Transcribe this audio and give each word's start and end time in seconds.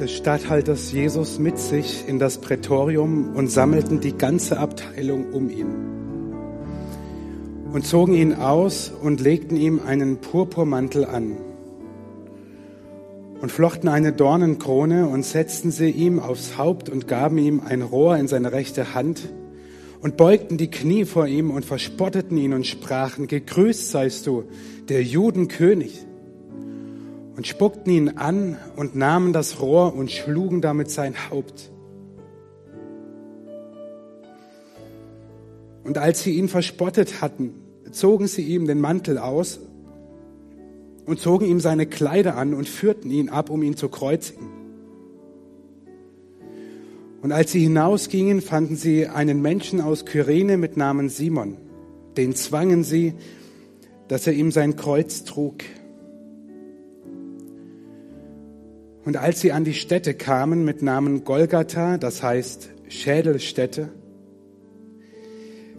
des 0.00 0.12
Statthalters 0.12 0.92
Jesus 0.92 1.38
mit 1.38 1.58
sich 1.58 2.06
in 2.06 2.18
das 2.18 2.38
Prätorium 2.38 3.34
und 3.34 3.50
sammelten 3.50 4.00
die 4.00 4.16
ganze 4.16 4.58
Abteilung 4.58 5.32
um 5.32 5.48
ihn 5.48 5.74
und 7.72 7.86
zogen 7.86 8.14
ihn 8.14 8.34
aus 8.34 8.92
und 9.02 9.20
legten 9.20 9.56
ihm 9.56 9.80
einen 9.86 10.18
Purpurmantel 10.18 11.06
an 11.06 11.36
und 13.40 13.50
flochten 13.50 13.88
eine 13.88 14.12
Dornenkrone 14.12 15.08
und 15.08 15.24
setzten 15.24 15.70
sie 15.70 15.90
ihm 15.90 16.18
aufs 16.18 16.58
Haupt 16.58 16.90
und 16.90 17.08
gaben 17.08 17.38
ihm 17.38 17.62
ein 17.66 17.80
Rohr 17.80 18.18
in 18.18 18.28
seine 18.28 18.52
rechte 18.52 18.94
Hand 18.94 19.30
und 20.02 20.18
beugten 20.18 20.58
die 20.58 20.70
Knie 20.70 21.06
vor 21.06 21.26
ihm 21.26 21.50
und 21.50 21.64
verspotteten 21.64 22.36
ihn 22.36 22.52
und 22.52 22.66
sprachen, 22.66 23.28
gegrüßt 23.28 23.90
seist 23.90 24.26
du, 24.26 24.44
der 24.88 25.02
Judenkönig. 25.02 26.04
Und 27.36 27.46
spuckten 27.46 27.92
ihn 27.92 28.08
an 28.16 28.56
und 28.76 28.96
nahmen 28.96 29.32
das 29.32 29.60
Rohr 29.60 29.94
und 29.94 30.10
schlugen 30.10 30.62
damit 30.62 30.90
sein 30.90 31.14
Haupt. 31.30 31.70
Und 35.84 35.98
als 35.98 36.22
sie 36.22 36.32
ihn 36.32 36.48
verspottet 36.48 37.20
hatten, 37.20 37.54
zogen 37.92 38.26
sie 38.26 38.42
ihm 38.42 38.66
den 38.66 38.80
Mantel 38.80 39.18
aus 39.18 39.60
und 41.04 41.20
zogen 41.20 41.46
ihm 41.46 41.60
seine 41.60 41.86
Kleider 41.86 42.36
an 42.36 42.54
und 42.54 42.68
führten 42.68 43.10
ihn 43.10 43.28
ab, 43.28 43.50
um 43.50 43.62
ihn 43.62 43.76
zu 43.76 43.88
kreuzigen. 43.88 44.48
Und 47.22 47.32
als 47.32 47.52
sie 47.52 47.60
hinausgingen, 47.60 48.40
fanden 48.40 48.76
sie 48.76 49.06
einen 49.06 49.42
Menschen 49.42 49.80
aus 49.80 50.04
Kyrene 50.04 50.56
mit 50.56 50.76
Namen 50.76 51.08
Simon. 51.08 51.56
Den 52.16 52.34
zwangen 52.34 52.82
sie, 52.82 53.14
dass 54.08 54.26
er 54.26 54.32
ihm 54.32 54.50
sein 54.50 54.76
Kreuz 54.76 55.24
trug. 55.24 55.64
Und 59.06 59.16
als 59.16 59.40
sie 59.40 59.52
an 59.52 59.62
die 59.62 59.72
Stätte 59.72 60.14
kamen 60.14 60.64
mit 60.64 60.82
Namen 60.82 61.22
Golgatha, 61.22 61.96
das 61.96 62.24
heißt 62.24 62.70
Schädelstätte, 62.88 63.88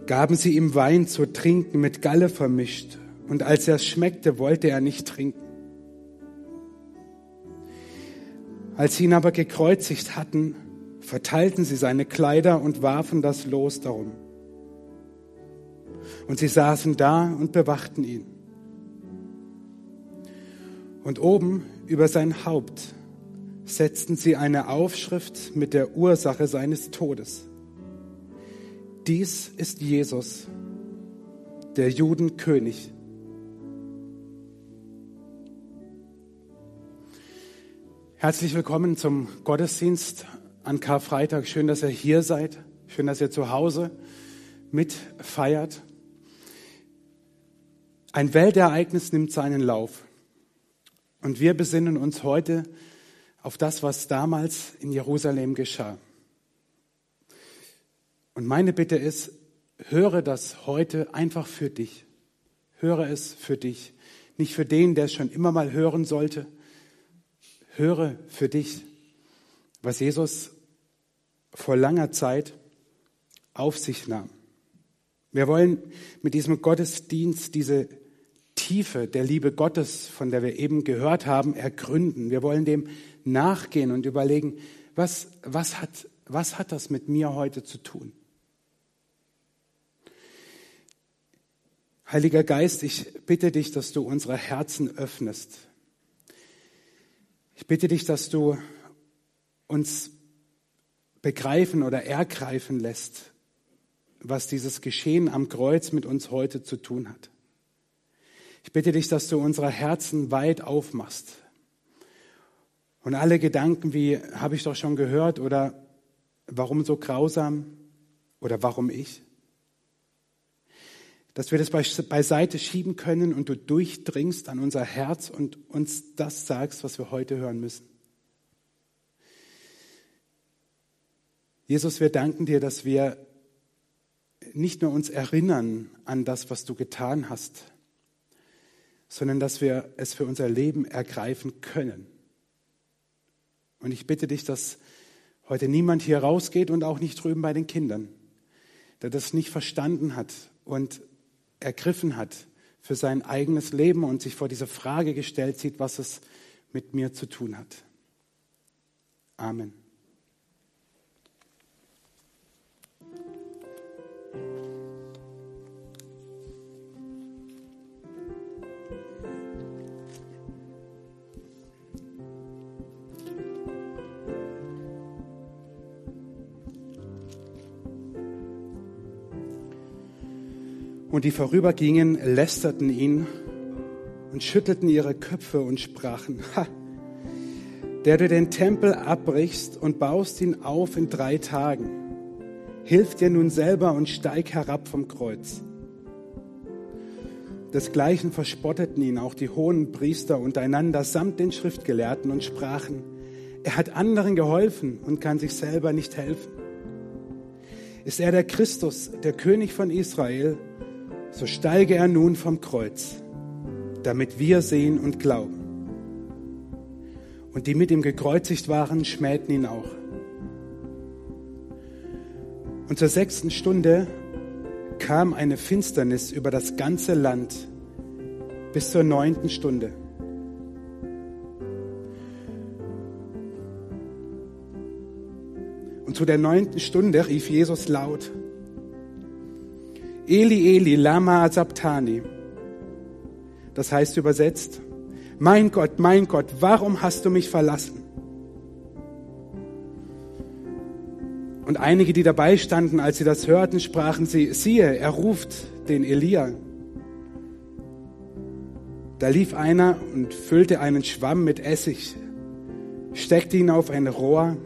gaben 0.06 0.34
sie 0.34 0.56
ihm 0.56 0.74
Wein 0.74 1.06
zu 1.06 1.30
trinken 1.30 1.78
mit 1.78 2.00
Galle 2.00 2.30
vermischt 2.30 2.98
und 3.28 3.42
als 3.42 3.68
er 3.68 3.74
es 3.74 3.84
schmeckte, 3.84 4.38
wollte 4.38 4.70
er 4.70 4.80
nicht 4.80 5.06
trinken. 5.06 5.42
Als 8.78 8.96
sie 8.96 9.04
ihn 9.04 9.12
aber 9.12 9.30
gekreuzigt 9.30 10.16
hatten, 10.16 10.54
verteilten 11.00 11.66
sie 11.66 11.76
seine 11.76 12.06
Kleider 12.06 12.62
und 12.62 12.80
warfen 12.80 13.20
das 13.20 13.44
Los 13.44 13.82
darum. 13.82 14.12
Und 16.28 16.38
sie 16.38 16.48
saßen 16.48 16.96
da 16.96 17.24
und 17.24 17.52
bewachten 17.52 18.04
ihn. 18.04 18.24
Und 21.04 21.20
oben 21.20 21.66
über 21.86 22.08
sein 22.08 22.46
Haupt 22.46 22.94
setzten 23.68 24.16
sie 24.16 24.36
eine 24.36 24.68
Aufschrift 24.68 25.54
mit 25.54 25.74
der 25.74 25.96
Ursache 25.96 26.46
seines 26.46 26.90
Todes. 26.90 27.44
Dies 29.06 29.48
ist 29.56 29.80
Jesus, 29.80 30.46
der 31.76 31.90
Judenkönig. 31.90 32.90
Herzlich 38.16 38.54
willkommen 38.54 38.96
zum 38.96 39.28
Gottesdienst 39.44 40.26
an 40.64 40.80
Karfreitag. 40.80 41.46
Schön, 41.46 41.66
dass 41.66 41.82
ihr 41.82 41.88
hier 41.88 42.22
seid. 42.22 42.58
Schön, 42.88 43.06
dass 43.06 43.20
ihr 43.20 43.30
zu 43.30 43.50
Hause 43.50 43.90
mitfeiert. 44.72 45.82
Ein 48.12 48.34
Weltereignis 48.34 49.12
nimmt 49.12 49.30
seinen 49.30 49.60
Lauf. 49.60 50.04
Und 51.22 51.40
wir 51.40 51.54
besinnen 51.54 51.96
uns 51.96 52.22
heute 52.22 52.64
auf 53.42 53.58
das, 53.58 53.82
was 53.82 54.08
damals 54.08 54.74
in 54.80 54.92
Jerusalem 54.92 55.54
geschah. 55.54 55.98
Und 58.34 58.46
meine 58.46 58.72
Bitte 58.72 58.96
ist, 58.96 59.32
höre 59.76 60.22
das 60.22 60.66
heute 60.66 61.14
einfach 61.14 61.46
für 61.46 61.70
dich. 61.70 62.04
Höre 62.78 63.08
es 63.10 63.34
für 63.34 63.56
dich. 63.56 63.92
Nicht 64.36 64.54
für 64.54 64.64
den, 64.64 64.94
der 64.94 65.06
es 65.06 65.12
schon 65.12 65.30
immer 65.30 65.50
mal 65.50 65.72
hören 65.72 66.04
sollte, 66.04 66.46
höre 67.74 68.16
für 68.28 68.48
dich, 68.48 68.84
was 69.82 69.98
Jesus 70.00 70.50
vor 71.52 71.76
langer 71.76 72.12
Zeit 72.12 72.54
auf 73.54 73.78
sich 73.78 74.06
nahm. 74.06 74.30
Wir 75.32 75.48
wollen 75.48 75.82
mit 76.22 76.34
diesem 76.34 76.62
Gottesdienst 76.62 77.54
diese 77.54 77.88
Tiefe 78.68 79.08
der 79.08 79.24
Liebe 79.24 79.52
Gottes, 79.52 80.06
von 80.06 80.30
der 80.30 80.42
wir 80.42 80.58
eben 80.58 80.84
gehört 80.84 81.26
haben, 81.26 81.54
ergründen. 81.54 82.30
Wir 82.30 82.42
wollen 82.42 82.64
dem 82.64 82.88
nachgehen 83.24 83.90
und 83.90 84.06
überlegen, 84.06 84.58
was, 84.94 85.28
was, 85.42 85.80
hat, 85.80 86.08
was 86.26 86.58
hat 86.58 86.72
das 86.72 86.90
mit 86.90 87.08
mir 87.08 87.34
heute 87.34 87.64
zu 87.64 87.78
tun? 87.78 88.12
Heiliger 92.10 92.44
Geist, 92.44 92.82
ich 92.82 93.06
bitte 93.26 93.52
dich, 93.52 93.70
dass 93.70 93.92
du 93.92 94.02
unsere 94.02 94.36
Herzen 94.36 94.96
öffnest 94.96 95.68
ich 97.58 97.66
bitte 97.66 97.88
dich, 97.88 98.04
dass 98.04 98.28
du 98.28 98.56
uns 99.66 100.12
begreifen 101.22 101.82
oder 101.82 102.04
ergreifen 102.04 102.78
lässt, 102.78 103.32
was 104.20 104.46
dieses 104.46 104.80
Geschehen 104.80 105.28
am 105.28 105.48
Kreuz 105.48 105.90
mit 105.90 106.06
uns 106.06 106.30
heute 106.30 106.62
zu 106.62 106.76
tun 106.76 107.08
hat. 107.08 107.30
Ich 108.64 108.72
bitte 108.72 108.92
dich, 108.92 109.08
dass 109.08 109.28
du 109.28 109.38
unsere 109.38 109.70
Herzen 109.70 110.30
weit 110.30 110.60
aufmachst. 110.60 111.36
Und 113.00 113.14
alle 113.14 113.38
Gedanken 113.38 113.92
wie, 113.92 114.18
habe 114.18 114.54
ich 114.54 114.64
doch 114.64 114.76
schon 114.76 114.96
gehört 114.96 115.38
oder 115.38 115.86
warum 116.46 116.84
so 116.84 116.96
grausam 116.96 117.78
oder 118.40 118.62
warum 118.62 118.90
ich, 118.90 119.22
dass 121.34 121.52
wir 121.52 121.58
das 121.58 121.70
beiseite 121.70 122.58
schieben 122.58 122.96
können 122.96 123.32
und 123.32 123.48
du 123.48 123.56
durchdringst 123.56 124.48
an 124.48 124.58
unser 124.58 124.84
Herz 124.84 125.30
und 125.30 125.56
uns 125.70 126.16
das 126.16 126.46
sagst, 126.46 126.82
was 126.82 126.98
wir 126.98 127.12
heute 127.12 127.36
hören 127.36 127.60
müssen. 127.60 127.86
Jesus, 131.66 132.00
wir 132.00 132.10
danken 132.10 132.44
dir, 132.44 132.60
dass 132.60 132.84
wir 132.84 133.24
nicht 134.52 134.82
nur 134.82 134.90
uns 134.90 135.10
erinnern 135.10 135.90
an 136.04 136.24
das, 136.24 136.50
was 136.50 136.64
du 136.64 136.74
getan 136.74 137.30
hast, 137.30 137.72
sondern 139.08 139.40
dass 139.40 139.60
wir 139.60 139.92
es 139.96 140.14
für 140.14 140.26
unser 140.26 140.48
Leben 140.48 140.84
ergreifen 140.84 141.60
können. 141.60 142.06
Und 143.80 143.92
ich 143.92 144.06
bitte 144.06 144.26
dich, 144.26 144.44
dass 144.44 144.78
heute 145.48 145.68
niemand 145.68 146.02
hier 146.02 146.18
rausgeht 146.18 146.70
und 146.70 146.84
auch 146.84 147.00
nicht 147.00 147.22
drüben 147.22 147.42
bei 147.42 147.52
den 147.52 147.66
Kindern, 147.66 148.08
der 149.02 149.10
das 149.10 149.32
nicht 149.32 149.50
verstanden 149.50 150.16
hat 150.16 150.32
und 150.64 151.00
ergriffen 151.60 152.16
hat 152.16 152.46
für 152.80 152.94
sein 152.94 153.22
eigenes 153.22 153.72
Leben 153.72 154.04
und 154.04 154.22
sich 154.22 154.34
vor 154.34 154.48
diese 154.48 154.66
Frage 154.66 155.14
gestellt 155.14 155.58
sieht, 155.58 155.78
was 155.78 155.98
es 155.98 156.20
mit 156.72 156.94
mir 156.94 157.12
zu 157.12 157.26
tun 157.26 157.56
hat. 157.56 157.84
Amen. 159.36 159.72
Und 181.18 181.24
die 181.24 181.32
vorübergingen, 181.32 182.16
lästerten 182.22 182.90
ihn 182.90 183.26
und 184.32 184.40
schüttelten 184.40 184.88
ihre 184.88 185.14
Köpfe 185.14 185.60
und 185.60 185.80
sprachen, 185.80 186.38
ha, 186.54 186.68
der 188.04 188.18
du 188.18 188.28
den 188.28 188.52
Tempel 188.52 188.94
abbrichst 188.94 189.82
und 189.82 189.98
baust 189.98 190.40
ihn 190.40 190.62
auf 190.62 190.96
in 190.96 191.10
drei 191.10 191.38
Tagen, 191.38 191.90
hilf 192.84 193.16
dir 193.16 193.30
nun 193.30 193.50
selber 193.50 193.94
und 193.94 194.08
steig 194.08 194.54
herab 194.54 194.86
vom 194.86 195.08
Kreuz. 195.08 195.60
Desgleichen 197.74 198.30
verspotteten 198.30 199.02
ihn 199.02 199.18
auch 199.18 199.34
die 199.34 199.48
hohen 199.48 199.90
Priester 199.90 200.38
untereinander 200.38 201.02
samt 201.02 201.40
den 201.40 201.50
Schriftgelehrten 201.50 202.30
und 202.30 202.44
sprachen, 202.44 203.02
er 203.64 203.76
hat 203.76 203.96
anderen 203.96 204.36
geholfen 204.36 205.00
und 205.04 205.20
kann 205.20 205.40
sich 205.40 205.52
selber 205.54 205.92
nicht 205.92 206.16
helfen. 206.16 206.52
Ist 208.04 208.20
er 208.20 208.30
der 208.30 208.44
Christus, 208.44 209.10
der 209.24 209.32
König 209.32 209.72
von 209.72 209.90
Israel, 209.90 210.56
so 211.30 211.46
steige 211.46 211.94
er 211.94 212.08
nun 212.08 212.36
vom 212.36 212.60
Kreuz, 212.60 213.22
damit 214.02 214.38
wir 214.38 214.62
sehen 214.62 214.98
und 214.98 215.20
glauben. 215.20 215.54
Und 217.52 217.66
die 217.66 217.74
mit 217.74 217.90
ihm 217.90 218.02
gekreuzigt 218.02 218.68
waren, 218.68 219.04
schmähten 219.04 219.54
ihn 219.54 219.66
auch. 219.66 219.90
Und 222.88 222.98
zur 222.98 223.08
sechsten 223.08 223.50
Stunde 223.50 224.06
kam 224.98 225.34
eine 225.34 225.56
Finsternis 225.56 226.32
über 226.32 226.50
das 226.50 226.76
ganze 226.76 227.14
Land 227.14 227.68
bis 228.72 228.90
zur 228.90 229.02
neunten 229.02 229.48
Stunde. 229.48 229.92
Und 236.06 236.16
zu 236.16 236.24
der 236.24 236.38
neunten 236.38 236.80
Stunde 236.80 237.28
rief 237.28 237.50
Jesus 237.50 237.88
laut, 237.88 238.30
Eli, 240.28 240.76
Eli, 240.76 240.96
lama 240.96 241.50
sabtani. 241.50 242.22
Das 243.72 243.92
heißt 243.92 244.18
übersetzt, 244.18 244.82
mein 245.38 245.70
Gott, 245.70 245.98
mein 245.98 246.28
Gott, 246.28 246.46
warum 246.60 247.00
hast 247.00 247.24
du 247.24 247.30
mich 247.30 247.48
verlassen? 247.48 248.02
Und 251.64 251.78
einige, 251.78 252.12
die 252.12 252.22
dabei 252.22 252.56
standen, 252.58 253.00
als 253.00 253.18
sie 253.18 253.24
das 253.24 253.46
hörten, 253.46 253.80
sprachen 253.80 254.26
sie, 254.26 254.52
siehe, 254.52 254.96
er 254.96 255.10
ruft 255.10 255.54
den 255.88 256.04
Elia. 256.04 256.50
Da 259.18 259.28
lief 259.28 259.54
einer 259.54 259.96
und 260.12 260.34
füllte 260.34 260.80
einen 260.80 261.04
Schwamm 261.04 261.44
mit 261.44 261.58
Essig, 261.58 262.16
steckte 263.14 263.56
ihn 263.56 263.70
auf 263.70 263.90
ein 263.90 264.06
Rohr, 264.06 264.56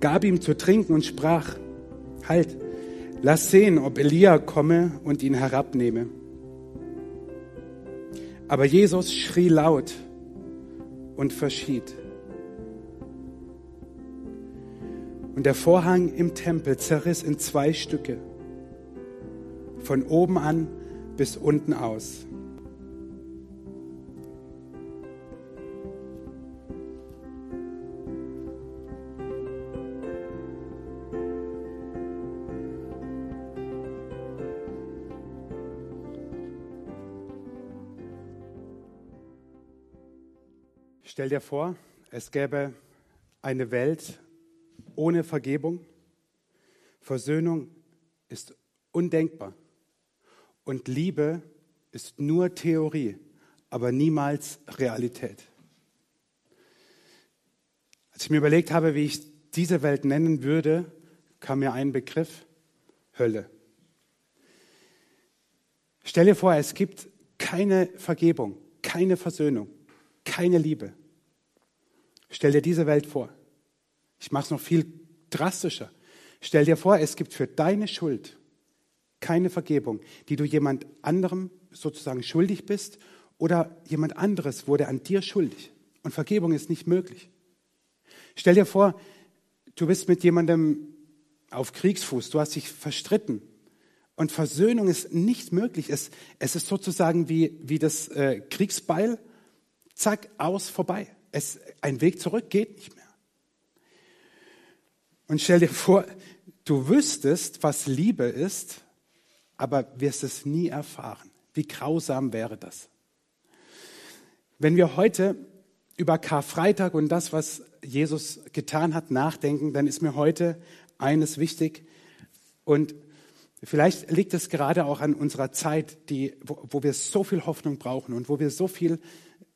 gab 0.00 0.24
ihm 0.24 0.40
zu 0.40 0.56
trinken 0.56 0.92
und 0.92 1.04
sprach, 1.04 1.56
halt, 2.28 2.56
lass 3.22 3.50
sehen, 3.50 3.78
ob 3.78 3.98
Elia 3.98 4.38
komme 4.38 4.92
und 5.04 5.22
ihn 5.22 5.34
herabnehme. 5.34 6.06
Aber 8.48 8.64
Jesus 8.64 9.12
schrie 9.12 9.48
laut 9.48 9.94
und 11.16 11.32
verschied. 11.32 11.94
Und 15.36 15.46
der 15.46 15.54
Vorhang 15.54 16.12
im 16.12 16.34
Tempel 16.34 16.76
zerriss 16.76 17.22
in 17.22 17.38
zwei 17.38 17.72
Stücke, 17.72 18.18
von 19.78 20.02
oben 20.02 20.36
an 20.36 20.66
bis 21.16 21.36
unten 21.36 21.72
aus. 21.72 22.26
Stell 41.20 41.28
dir 41.28 41.42
vor, 41.42 41.76
es 42.10 42.30
gäbe 42.30 42.72
eine 43.42 43.70
Welt 43.70 44.18
ohne 44.96 45.22
Vergebung. 45.22 45.84
Versöhnung 47.02 47.68
ist 48.30 48.56
undenkbar. 48.90 49.52
Und 50.64 50.88
Liebe 50.88 51.42
ist 51.92 52.18
nur 52.18 52.54
Theorie, 52.54 53.18
aber 53.68 53.92
niemals 53.92 54.60
Realität. 54.66 55.46
Als 58.12 58.22
ich 58.22 58.30
mir 58.30 58.38
überlegt 58.38 58.70
habe, 58.70 58.94
wie 58.94 59.04
ich 59.04 59.50
diese 59.50 59.82
Welt 59.82 60.06
nennen 60.06 60.42
würde, 60.42 60.90
kam 61.38 61.58
mir 61.58 61.74
ein 61.74 61.92
Begriff, 61.92 62.46
Hölle. 63.18 63.50
Stell 66.02 66.24
dir 66.24 66.34
vor, 66.34 66.54
es 66.54 66.72
gibt 66.72 67.10
keine 67.36 67.88
Vergebung, 67.98 68.56
keine 68.80 69.18
Versöhnung, 69.18 69.68
keine 70.24 70.56
Liebe. 70.56 70.94
Stell 72.30 72.52
dir 72.52 72.62
diese 72.62 72.86
Welt 72.86 73.06
vor. 73.06 73.28
Ich 74.18 74.32
mache 74.32 74.44
es 74.44 74.50
noch 74.50 74.60
viel 74.60 74.86
drastischer. 75.30 75.90
Stell 76.40 76.64
dir 76.64 76.76
vor, 76.76 76.98
es 76.98 77.16
gibt 77.16 77.34
für 77.34 77.46
deine 77.46 77.88
Schuld 77.88 78.38
keine 79.20 79.50
Vergebung, 79.50 80.00
die 80.28 80.36
du 80.36 80.44
jemand 80.44 80.86
anderem 81.02 81.50
sozusagen 81.70 82.22
schuldig 82.22 82.64
bist 82.64 82.98
oder 83.36 83.76
jemand 83.86 84.16
anderes 84.16 84.66
wurde 84.66 84.88
an 84.88 85.02
dir 85.02 85.22
schuldig. 85.22 85.72
Und 86.02 86.12
Vergebung 86.12 86.52
ist 86.52 86.70
nicht 86.70 86.86
möglich. 86.86 87.28
Stell 88.34 88.54
dir 88.54 88.64
vor, 88.64 88.98
du 89.74 89.86
bist 89.86 90.08
mit 90.08 90.24
jemandem 90.24 90.94
auf 91.50 91.72
Kriegsfuß, 91.72 92.30
du 92.30 92.40
hast 92.40 92.54
dich 92.54 92.70
verstritten 92.70 93.42
und 94.14 94.32
Versöhnung 94.32 94.88
ist 94.88 95.12
nicht 95.12 95.52
möglich. 95.52 95.90
Es, 95.90 96.10
es 96.38 96.56
ist 96.56 96.68
sozusagen 96.68 97.28
wie, 97.28 97.58
wie 97.62 97.78
das 97.78 98.08
äh, 98.08 98.40
Kriegsbeil, 98.40 99.18
zack, 99.94 100.30
aus, 100.38 100.68
vorbei. 100.68 101.08
Es, 101.32 101.58
ein 101.80 102.00
Weg 102.00 102.20
zurück 102.20 102.50
geht 102.50 102.76
nicht 102.76 102.94
mehr. 102.94 103.04
Und 105.28 105.40
stell 105.40 105.60
dir 105.60 105.68
vor, 105.68 106.04
du 106.64 106.88
wüsstest, 106.88 107.62
was 107.62 107.86
Liebe 107.86 108.24
ist, 108.24 108.82
aber 109.56 109.86
wirst 109.96 110.24
es 110.24 110.44
nie 110.44 110.68
erfahren. 110.68 111.30
Wie 111.54 111.66
grausam 111.66 112.32
wäre 112.32 112.56
das? 112.56 112.88
Wenn 114.58 114.76
wir 114.76 114.96
heute 114.96 115.36
über 115.96 116.18
Karfreitag 116.18 116.94
und 116.94 117.08
das, 117.08 117.32
was 117.32 117.62
Jesus 117.84 118.40
getan 118.52 118.94
hat, 118.94 119.10
nachdenken, 119.10 119.72
dann 119.72 119.86
ist 119.86 120.02
mir 120.02 120.14
heute 120.14 120.60
eines 120.98 121.38
wichtig. 121.38 121.86
Und 122.64 122.94
vielleicht 123.62 124.10
liegt 124.10 124.34
es 124.34 124.48
gerade 124.48 124.84
auch 124.84 125.00
an 125.00 125.14
unserer 125.14 125.52
Zeit, 125.52 126.10
die, 126.10 126.34
wo, 126.42 126.66
wo 126.70 126.82
wir 126.82 126.92
so 126.92 127.24
viel 127.24 127.46
Hoffnung 127.46 127.78
brauchen 127.78 128.14
und 128.14 128.28
wo 128.28 128.38
wir 128.38 128.50
so 128.50 128.68
viel 128.68 128.98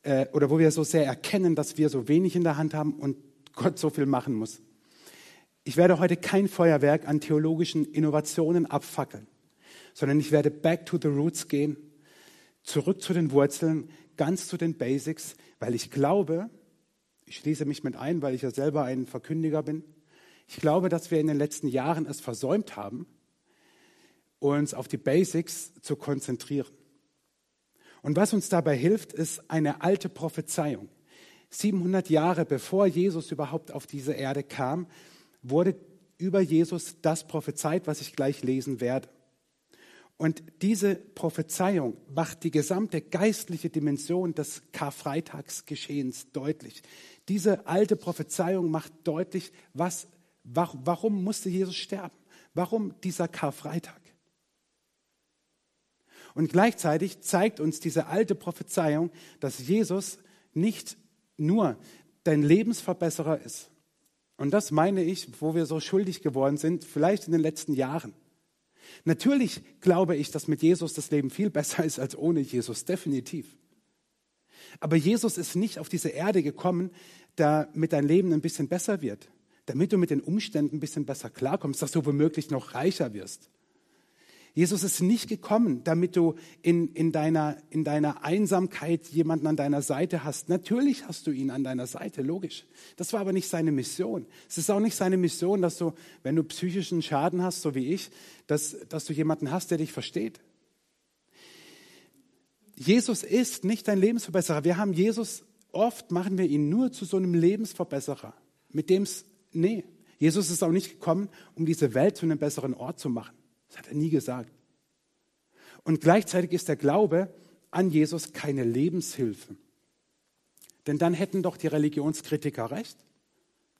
äh, 0.05 0.27
oder 0.33 0.49
wo 0.49 0.59
wir 0.59 0.71
so 0.71 0.83
sehr 0.83 1.05
erkennen, 1.05 1.55
dass 1.55 1.77
wir 1.77 1.89
so 1.89 2.07
wenig 2.07 2.35
in 2.35 2.43
der 2.43 2.57
Hand 2.57 2.73
haben 2.73 2.93
und 2.93 3.17
Gott 3.55 3.79
so 3.79 3.89
viel 3.89 4.05
machen 4.05 4.33
muss. 4.35 4.61
Ich 5.63 5.77
werde 5.77 5.99
heute 5.99 6.15
kein 6.15 6.47
Feuerwerk 6.47 7.07
an 7.07 7.19
theologischen 7.19 7.85
Innovationen 7.85 8.67
abfackeln, 8.67 9.27
sondern 9.93 10.19
ich 10.19 10.31
werde 10.31 10.51
back 10.51 10.85
to 10.85 10.99
the 11.01 11.07
roots 11.07 11.47
gehen, 11.47 11.77
zurück 12.63 13.01
zu 13.01 13.13
den 13.13 13.31
Wurzeln, 13.31 13.89
ganz 14.15 14.47
zu 14.47 14.57
den 14.57 14.77
Basics, 14.77 15.35
weil 15.59 15.73
ich 15.73 15.89
glaube, 15.89 16.49
ich 17.25 17.37
schließe 17.37 17.65
mich 17.65 17.83
mit 17.83 17.95
ein, 17.95 18.21
weil 18.21 18.35
ich 18.35 18.43
ja 18.43 18.51
selber 18.51 18.83
ein 18.83 19.07
Verkündiger 19.07 19.63
bin, 19.63 19.83
ich 20.47 20.57
glaube, 20.57 20.89
dass 20.89 21.09
wir 21.09 21.19
in 21.19 21.25
den 21.25 21.37
letzten 21.37 21.67
Jahren 21.67 22.05
es 22.05 22.21
versäumt 22.21 22.75
haben, 22.75 23.07
uns 24.37 24.75
auf 24.75 24.87
die 24.87 24.97
Basics 24.97 25.73
zu 25.81 25.95
konzentrieren. 25.95 26.67
Und 28.05 28.17
was 28.17 28.33
uns 28.33 28.49
dabei 28.49 28.77
hilft, 28.77 29.13
ist 29.13 29.49
eine 29.49 29.81
alte 29.81 30.09
Prophezeiung. 30.09 30.89
700 31.49 32.07
Jahre 32.11 32.45
bevor 32.45 32.85
Jesus 32.85 33.31
überhaupt 33.31 33.71
auf 33.71 33.87
diese 33.87 34.13
Erde 34.13 34.43
kam, 34.43 34.85
wurde 35.41 35.75
über 36.19 36.39
Jesus 36.39 37.01
das 37.01 37.25
prophezeit, 37.25 37.87
was 37.87 38.01
ich 38.01 38.15
gleich 38.15 38.43
lesen 38.43 38.79
werde. 38.79 39.09
Und 40.17 40.43
diese 40.61 40.93
Prophezeiung 40.93 41.97
macht 42.13 42.43
die 42.43 42.51
gesamte 42.51 43.01
geistliche 43.01 43.71
Dimension 43.71 44.35
des 44.35 44.61
Karfreitagsgeschehens 44.71 46.31
deutlich. 46.31 46.83
Diese 47.27 47.65
alte 47.65 47.95
Prophezeiung 47.95 48.69
macht 48.69 48.93
deutlich, 49.03 49.51
was, 49.73 50.05
warum 50.43 51.23
musste 51.23 51.49
Jesus 51.49 51.75
sterben? 51.75 52.13
Warum 52.53 52.93
dieser 53.01 53.27
Karfreitag? 53.27 53.99
Und 56.35 56.51
gleichzeitig 56.51 57.21
zeigt 57.21 57.59
uns 57.59 57.79
diese 57.79 58.07
alte 58.07 58.35
Prophezeiung, 58.35 59.09
dass 59.39 59.65
Jesus 59.65 60.19
nicht 60.53 60.97
nur 61.37 61.77
dein 62.23 62.43
Lebensverbesserer 62.43 63.41
ist. 63.41 63.71
Und 64.37 64.51
das 64.51 64.69
meine 64.69 65.03
ich, 65.03 65.41
wo 65.41 65.55
wir 65.55 65.65
so 65.65 65.79
schuldig 65.79 66.21
geworden 66.21 66.57
sind, 66.57 66.83
vielleicht 66.83 67.25
in 67.25 67.31
den 67.31 67.41
letzten 67.41 67.73
Jahren. 67.73 68.13
Natürlich 69.05 69.61
glaube 69.79 70.17
ich, 70.17 70.29
dass 70.29 70.47
mit 70.47 70.61
Jesus 70.61 70.93
das 70.93 71.09
Leben 71.09 71.29
viel 71.29 71.49
besser 71.49 71.83
ist 71.85 71.99
als 71.99 72.17
ohne 72.17 72.41
Jesus, 72.41 72.83
definitiv. 72.85 73.57
Aber 74.81 74.97
Jesus 74.97 75.37
ist 75.37 75.55
nicht 75.55 75.79
auf 75.79 75.87
diese 75.87 76.09
Erde 76.09 76.43
gekommen, 76.43 76.91
damit 77.37 77.93
dein 77.93 78.07
Leben 78.07 78.33
ein 78.33 78.41
bisschen 78.41 78.67
besser 78.67 79.01
wird, 79.01 79.29
damit 79.67 79.93
du 79.93 79.97
mit 79.97 80.09
den 80.09 80.21
Umständen 80.21 80.77
ein 80.77 80.79
bisschen 80.79 81.05
besser 81.05 81.29
klarkommst, 81.29 81.81
dass 81.81 81.91
du 81.91 82.05
womöglich 82.05 82.49
noch 82.49 82.73
reicher 82.73 83.13
wirst. 83.13 83.49
Jesus 84.55 84.83
ist 84.83 85.01
nicht 85.01 85.27
gekommen, 85.27 85.83
damit 85.83 86.15
du 86.15 86.35
in, 86.61 86.93
in, 86.93 87.11
deiner, 87.11 87.57
in 87.71 87.83
deiner 87.83 88.23
Einsamkeit 88.23 89.05
jemanden 89.07 89.47
an 89.47 89.57
deiner 89.57 89.81
Seite 89.81 90.23
hast. 90.23 90.47
Natürlich 90.47 91.05
hast 91.09 91.27
du 91.27 91.31
ihn 91.31 91.51
an 91.51 91.65
deiner 91.65 91.87
Seite, 91.87 92.21
logisch. 92.21 92.65
Das 92.95 93.11
war 93.11 93.19
aber 93.19 93.33
nicht 93.33 93.49
seine 93.49 93.73
Mission. 93.73 94.25
Es 94.47 94.57
ist 94.57 94.71
auch 94.71 94.79
nicht 94.79 94.95
seine 94.95 95.17
Mission, 95.17 95.61
dass 95.61 95.77
du, 95.77 95.91
wenn 96.23 96.37
du 96.37 96.43
psychischen 96.45 97.01
Schaden 97.01 97.43
hast, 97.43 97.63
so 97.63 97.75
wie 97.75 97.93
ich, 97.93 98.09
dass, 98.47 98.77
dass 98.87 99.03
du 99.03 99.11
jemanden 99.11 99.51
hast, 99.51 99.71
der 99.71 99.77
dich 99.77 99.91
versteht. 99.91 100.39
Jesus 102.77 103.23
ist 103.23 103.65
nicht 103.65 103.89
dein 103.89 103.99
Lebensverbesserer. 103.99 104.63
Wir 104.63 104.77
haben 104.77 104.93
Jesus, 104.93 105.43
oft 105.73 106.11
machen 106.11 106.37
wir 106.37 106.45
ihn 106.45 106.69
nur 106.69 106.93
zu 106.93 107.03
so 107.03 107.17
einem 107.17 107.33
Lebensverbesserer. 107.33 108.33
Mit 108.69 108.89
dem 108.89 109.03
es, 109.03 109.25
nee. 109.51 109.83
Jesus 110.17 110.49
ist 110.49 110.63
auch 110.63 110.71
nicht 110.71 110.91
gekommen, 110.91 111.27
um 111.55 111.65
diese 111.65 111.93
Welt 111.93 112.15
zu 112.15 112.25
einem 112.25 112.37
besseren 112.37 112.73
Ort 112.73 113.01
zu 113.01 113.09
machen. 113.09 113.35
Das 113.75 113.83
hat 113.83 113.91
er 113.91 113.97
nie 113.97 114.09
gesagt. 114.09 114.53
Und 115.83 115.99
gleichzeitig 115.99 116.53
ist 116.53 116.69
der 116.69 116.77
Glaube 116.77 117.33
an 117.71 117.89
Jesus 117.89 118.31
keine 118.31 118.63
Lebenshilfe. 118.63 119.57
Denn 120.87 120.97
dann 120.97 121.13
hätten 121.13 121.43
doch 121.43 121.57
die 121.57 121.67
Religionskritiker 121.67 122.71
recht, 122.71 122.97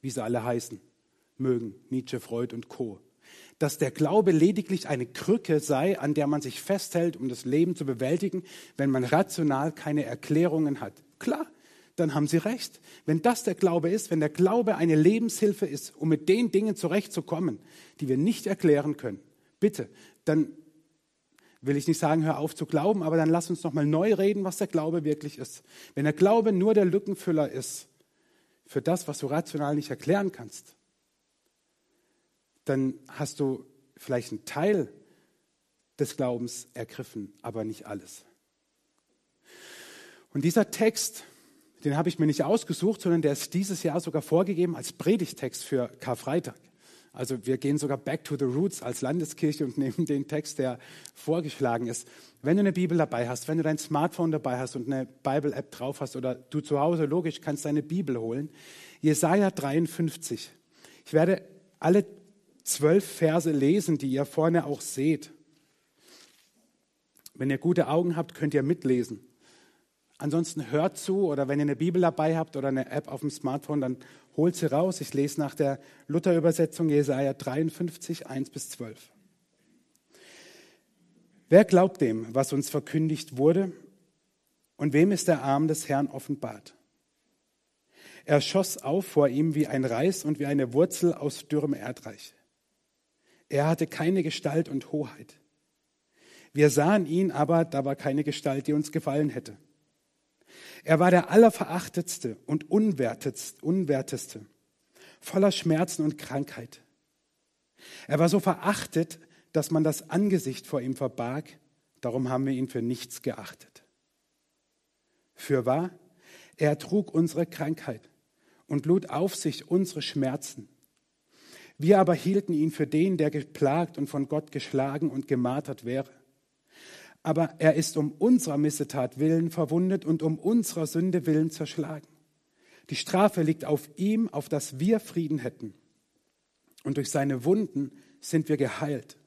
wie 0.02 0.10
sie 0.10 0.22
alle 0.22 0.44
heißen, 0.44 0.82
mögen, 1.38 1.76
Nietzsche, 1.90 2.20
Freud 2.20 2.54
und 2.54 2.68
Co. 2.68 3.00
Dass 3.58 3.78
der 3.78 3.92
Glaube 3.92 4.32
lediglich 4.32 4.90
eine 4.90 5.06
Krücke 5.06 5.62
sei, 5.62 5.98
an 5.98 6.14
der 6.14 6.28
man 6.28 6.42
sich 6.42 6.62
festhält, 6.62 7.16
um 7.16 7.30
das 7.30 7.46
Leben 7.46 7.78
zu 7.78 7.86
bewältigen, 7.86 8.44
wenn 8.76 8.90
man 8.90 9.06
rational 9.06 9.72
keine 9.72 10.04
Erklärungen 10.04 10.82
hat. 10.82 10.94
Klar, 11.20 11.48
dann 11.96 12.14
haben 12.14 12.28
sie 12.28 12.38
recht. 12.38 12.82
Wenn 13.06 13.22
das 13.22 13.44
der 13.44 13.56
Glaube 13.56 13.90
ist, 13.90 14.12
wenn 14.12 14.20
der 14.20 14.30
Glaube 14.30 14.76
eine 14.76 14.96
Lebenshilfe 14.96 15.66
ist, 15.66 15.96
um 15.96 16.10
mit 16.10 16.28
den 16.28 16.52
Dingen 16.52 16.76
zurechtzukommen, 16.76 17.60
die 18.02 18.10
wir 18.10 18.18
nicht 18.18 18.46
erklären 18.46 18.98
können, 18.98 19.22
bitte, 19.66 19.90
dann 20.26 20.54
will 21.60 21.76
ich 21.76 21.88
nicht 21.88 21.98
sagen, 21.98 22.24
hör 22.24 22.38
auf 22.38 22.54
zu 22.54 22.68
glauben, 22.68 23.02
aber 23.02 23.18
dann 23.18 23.30
lass 23.30 23.50
uns 23.50 23.64
noch 23.64 23.74
mal 23.74 23.84
neu 23.84 24.14
reden, 24.14 24.44
was 24.44 24.58
der 24.58 24.68
Glaube 24.68 25.04
wirklich 25.04 25.40
ist. 25.40 25.64
Wenn 25.96 26.04
der 26.04 26.14
Glaube 26.14 26.52
nur 26.52 26.76
der 26.76 26.86
Lückenfüller 26.86 27.50
ist 27.50 27.88
für 28.68 28.80
das, 28.80 29.08
was 29.08 29.18
du 29.18 29.26
rational 29.26 29.74
nicht 29.74 29.90
erklären 29.90 30.32
kannst, 30.32 30.76
dann 32.66 32.94
hast 33.08 33.40
du 33.40 33.66
vielleicht 33.98 34.34
einen 34.34 34.46
Teil 34.46 34.94
des 35.98 36.16
Glaubens 36.16 36.68
ergriffen, 36.76 37.34
aber 37.42 37.64
nicht 37.64 37.88
alles. 37.88 38.24
Und 40.32 40.46
dieser 40.46 40.70
Text, 40.70 41.24
den 41.84 41.98
habe 41.98 42.10
ich 42.10 42.20
mir 42.20 42.28
nicht 42.28 42.44
ausgesucht, 42.44 43.02
sondern 43.02 43.24
der 43.24 43.32
ist 43.32 43.56
dieses 43.56 43.82
Jahr 43.82 44.00
sogar 44.00 44.22
vorgegeben 44.22 44.76
als 44.76 44.94
Predigtext 44.94 45.64
für 45.64 45.88
Karfreitag. 46.00 46.60
Also 47.16 47.46
wir 47.46 47.58
gehen 47.58 47.78
sogar 47.78 47.98
back 47.98 48.24
to 48.26 48.36
the 48.38 48.46
roots 48.46 48.82
als 48.82 49.02
Landeskirche 49.02 49.66
und 49.66 49.78
nehmen 49.80 50.06
den 50.06 50.28
Text, 50.28 50.60
der 50.60 50.80
vorgeschlagen 51.14 51.88
ist. 51.88 52.08
Wenn 52.42 52.58
du 52.58 52.62
eine 52.62 52.74
Bibel 52.74 52.98
dabei 52.98 53.28
hast, 53.28 53.48
wenn 53.48 53.58
du 53.58 53.64
dein 53.64 53.78
Smartphone 53.78 54.32
dabei 54.32 54.60
hast 54.60 54.76
und 54.76 54.92
eine 54.92 55.06
Bible-App 55.06 55.72
drauf 55.72 56.02
hast 56.02 56.16
oder 56.16 56.36
du 56.36 56.62
zu 56.62 56.80
Hause 56.80 57.06
logisch 57.06 57.42
kannst 57.42 57.66
deine 57.66 57.82
Bibel 57.82 58.20
holen, 58.20 58.50
Jesaja 59.02 59.50
53. 59.50 60.52
Ich 61.06 61.14
werde 61.14 61.42
alle 61.80 62.06
zwölf 62.64 63.06
Verse 63.06 63.52
lesen, 63.52 63.98
die 63.98 64.08
ihr 64.08 64.26
vorne 64.26 64.66
auch 64.66 64.82
seht. 64.82 65.32
Wenn 67.34 67.50
ihr 67.50 67.58
gute 67.58 67.88
Augen 67.88 68.16
habt, 68.16 68.34
könnt 68.34 68.54
ihr 68.54 68.64
mitlesen. 68.64 69.20
Ansonsten 70.18 70.72
hört 70.72 70.98
zu 70.98 71.28
oder 71.28 71.48
wenn 71.48 71.60
ihr 71.60 71.64
eine 71.64 71.76
Bibel 71.76 72.02
dabei 72.02 72.38
habt 72.38 72.56
oder 72.56 72.70
eine 72.70 72.90
App 72.90 73.10
auf 73.10 73.20
dem 73.20 73.30
Smartphone, 73.30 73.82
dann 73.82 73.98
holt 74.38 74.56
sie 74.56 74.72
raus. 74.72 75.02
Ich 75.02 75.14
lese 75.14 75.40
nach 75.40 75.56
der 75.56 75.80
Luther-Übersetzung 76.08 76.90
Jesaja 76.90 77.34
53, 77.34 78.28
1 78.28 78.50
bis 78.50 78.70
12. 78.70 79.12
Wer 81.50 81.66
glaubt 81.66 82.02
dem, 82.02 82.34
was 82.34 82.54
uns 82.54 82.70
verkündigt 82.70 83.38
wurde? 83.38 83.72
Und 84.78 84.94
wem 84.94 85.12
ist 85.12 85.28
der 85.28 85.42
Arm 85.44 85.68
des 85.68 85.88
Herrn 85.88 86.08
offenbart? 86.08 86.76
Er 88.26 88.42
schoss 88.42 88.78
auf 88.78 89.06
vor 89.06 89.30
ihm 89.30 89.54
wie 89.54 89.68
ein 89.68 89.86
Reis 89.86 90.26
und 90.26 90.40
wie 90.40 90.48
eine 90.48 90.74
Wurzel 90.74 91.14
aus 91.14 91.48
dürrem 91.48 91.74
Erdreich. 91.74 92.34
Er 93.50 93.68
hatte 93.68 93.86
keine 93.86 94.24
Gestalt 94.24 94.68
und 94.68 94.92
Hoheit. 94.92 95.40
Wir 96.52 96.70
sahen 96.70 97.06
ihn, 97.06 97.32
aber 97.32 97.66
da 97.66 97.86
war 97.86 97.96
keine 97.96 98.24
Gestalt, 98.24 98.68
die 98.68 98.74
uns 98.74 98.92
gefallen 98.92 99.30
hätte. 99.30 99.58
Er 100.86 101.00
war 101.00 101.10
der 101.10 101.32
allerverachtetste 101.32 102.38
und 102.46 102.70
unwerteste, 102.70 104.46
voller 105.20 105.52
Schmerzen 105.52 106.04
und 106.04 106.20
Krankheit. 106.20 106.84
Er 108.08 108.20
war 108.20 108.30
so 108.30 108.40
verachtet, 108.40 109.20
dass 109.52 109.72
man 109.72 109.84
das 109.84 110.12
Angesicht 110.12 110.68
vor 110.68 110.82
ihm 110.82 110.96
verbarg, 110.96 111.58
darum 112.02 112.30
haben 112.30 112.46
wir 112.46 112.54
ihn 112.54 112.70
für 112.70 112.84
nichts 112.84 113.24
geachtet. 113.24 113.84
Für 115.34 115.66
wahr, 115.66 115.90
er 116.56 116.78
trug 116.78 117.12
unsere 117.12 117.48
Krankheit 117.48 118.12
und 118.68 118.86
lud 118.86 119.10
auf 119.10 119.36
sich 119.36 119.72
unsere 119.72 120.04
Schmerzen. 120.04 120.70
Wir 121.80 122.00
aber 122.00 122.14
hielten 122.14 122.54
ihn 122.54 122.70
für 122.70 122.86
den, 122.86 123.18
der 123.18 123.32
geplagt 123.32 123.98
und 123.98 124.06
von 124.06 124.28
Gott 124.28 124.52
geschlagen 124.52 125.10
und 125.10 125.28
gemartert 125.28 125.84
wäre 125.84 126.12
aber 127.26 127.56
er 127.58 127.74
ist 127.74 127.98
um 127.98 128.12
unserer 128.12 128.58
Missetat 128.58 129.18
willen 129.18 129.50
verwundet 129.50 130.06
und 130.06 130.22
um 130.22 130.38
unserer 130.38 130.86
Sünde 130.86 131.26
willen 131.26 131.50
zerschlagen. 131.50 132.08
Die 132.92 132.96
Strafe 132.96 133.42
liegt 133.42 133.66
auf 133.66 133.90
ihm, 133.96 134.30
auf 134.30 134.48
dass 134.48 134.80
wir 134.80 135.00
Frieden 135.00 135.40
hätten. 135.40 135.74
Und 136.84 136.98
durch 136.98 137.10
seine 137.10 137.44
Wunden 137.44 137.94
sind 138.22 138.48
wir 138.48 138.58
geheilt. 138.58 139.18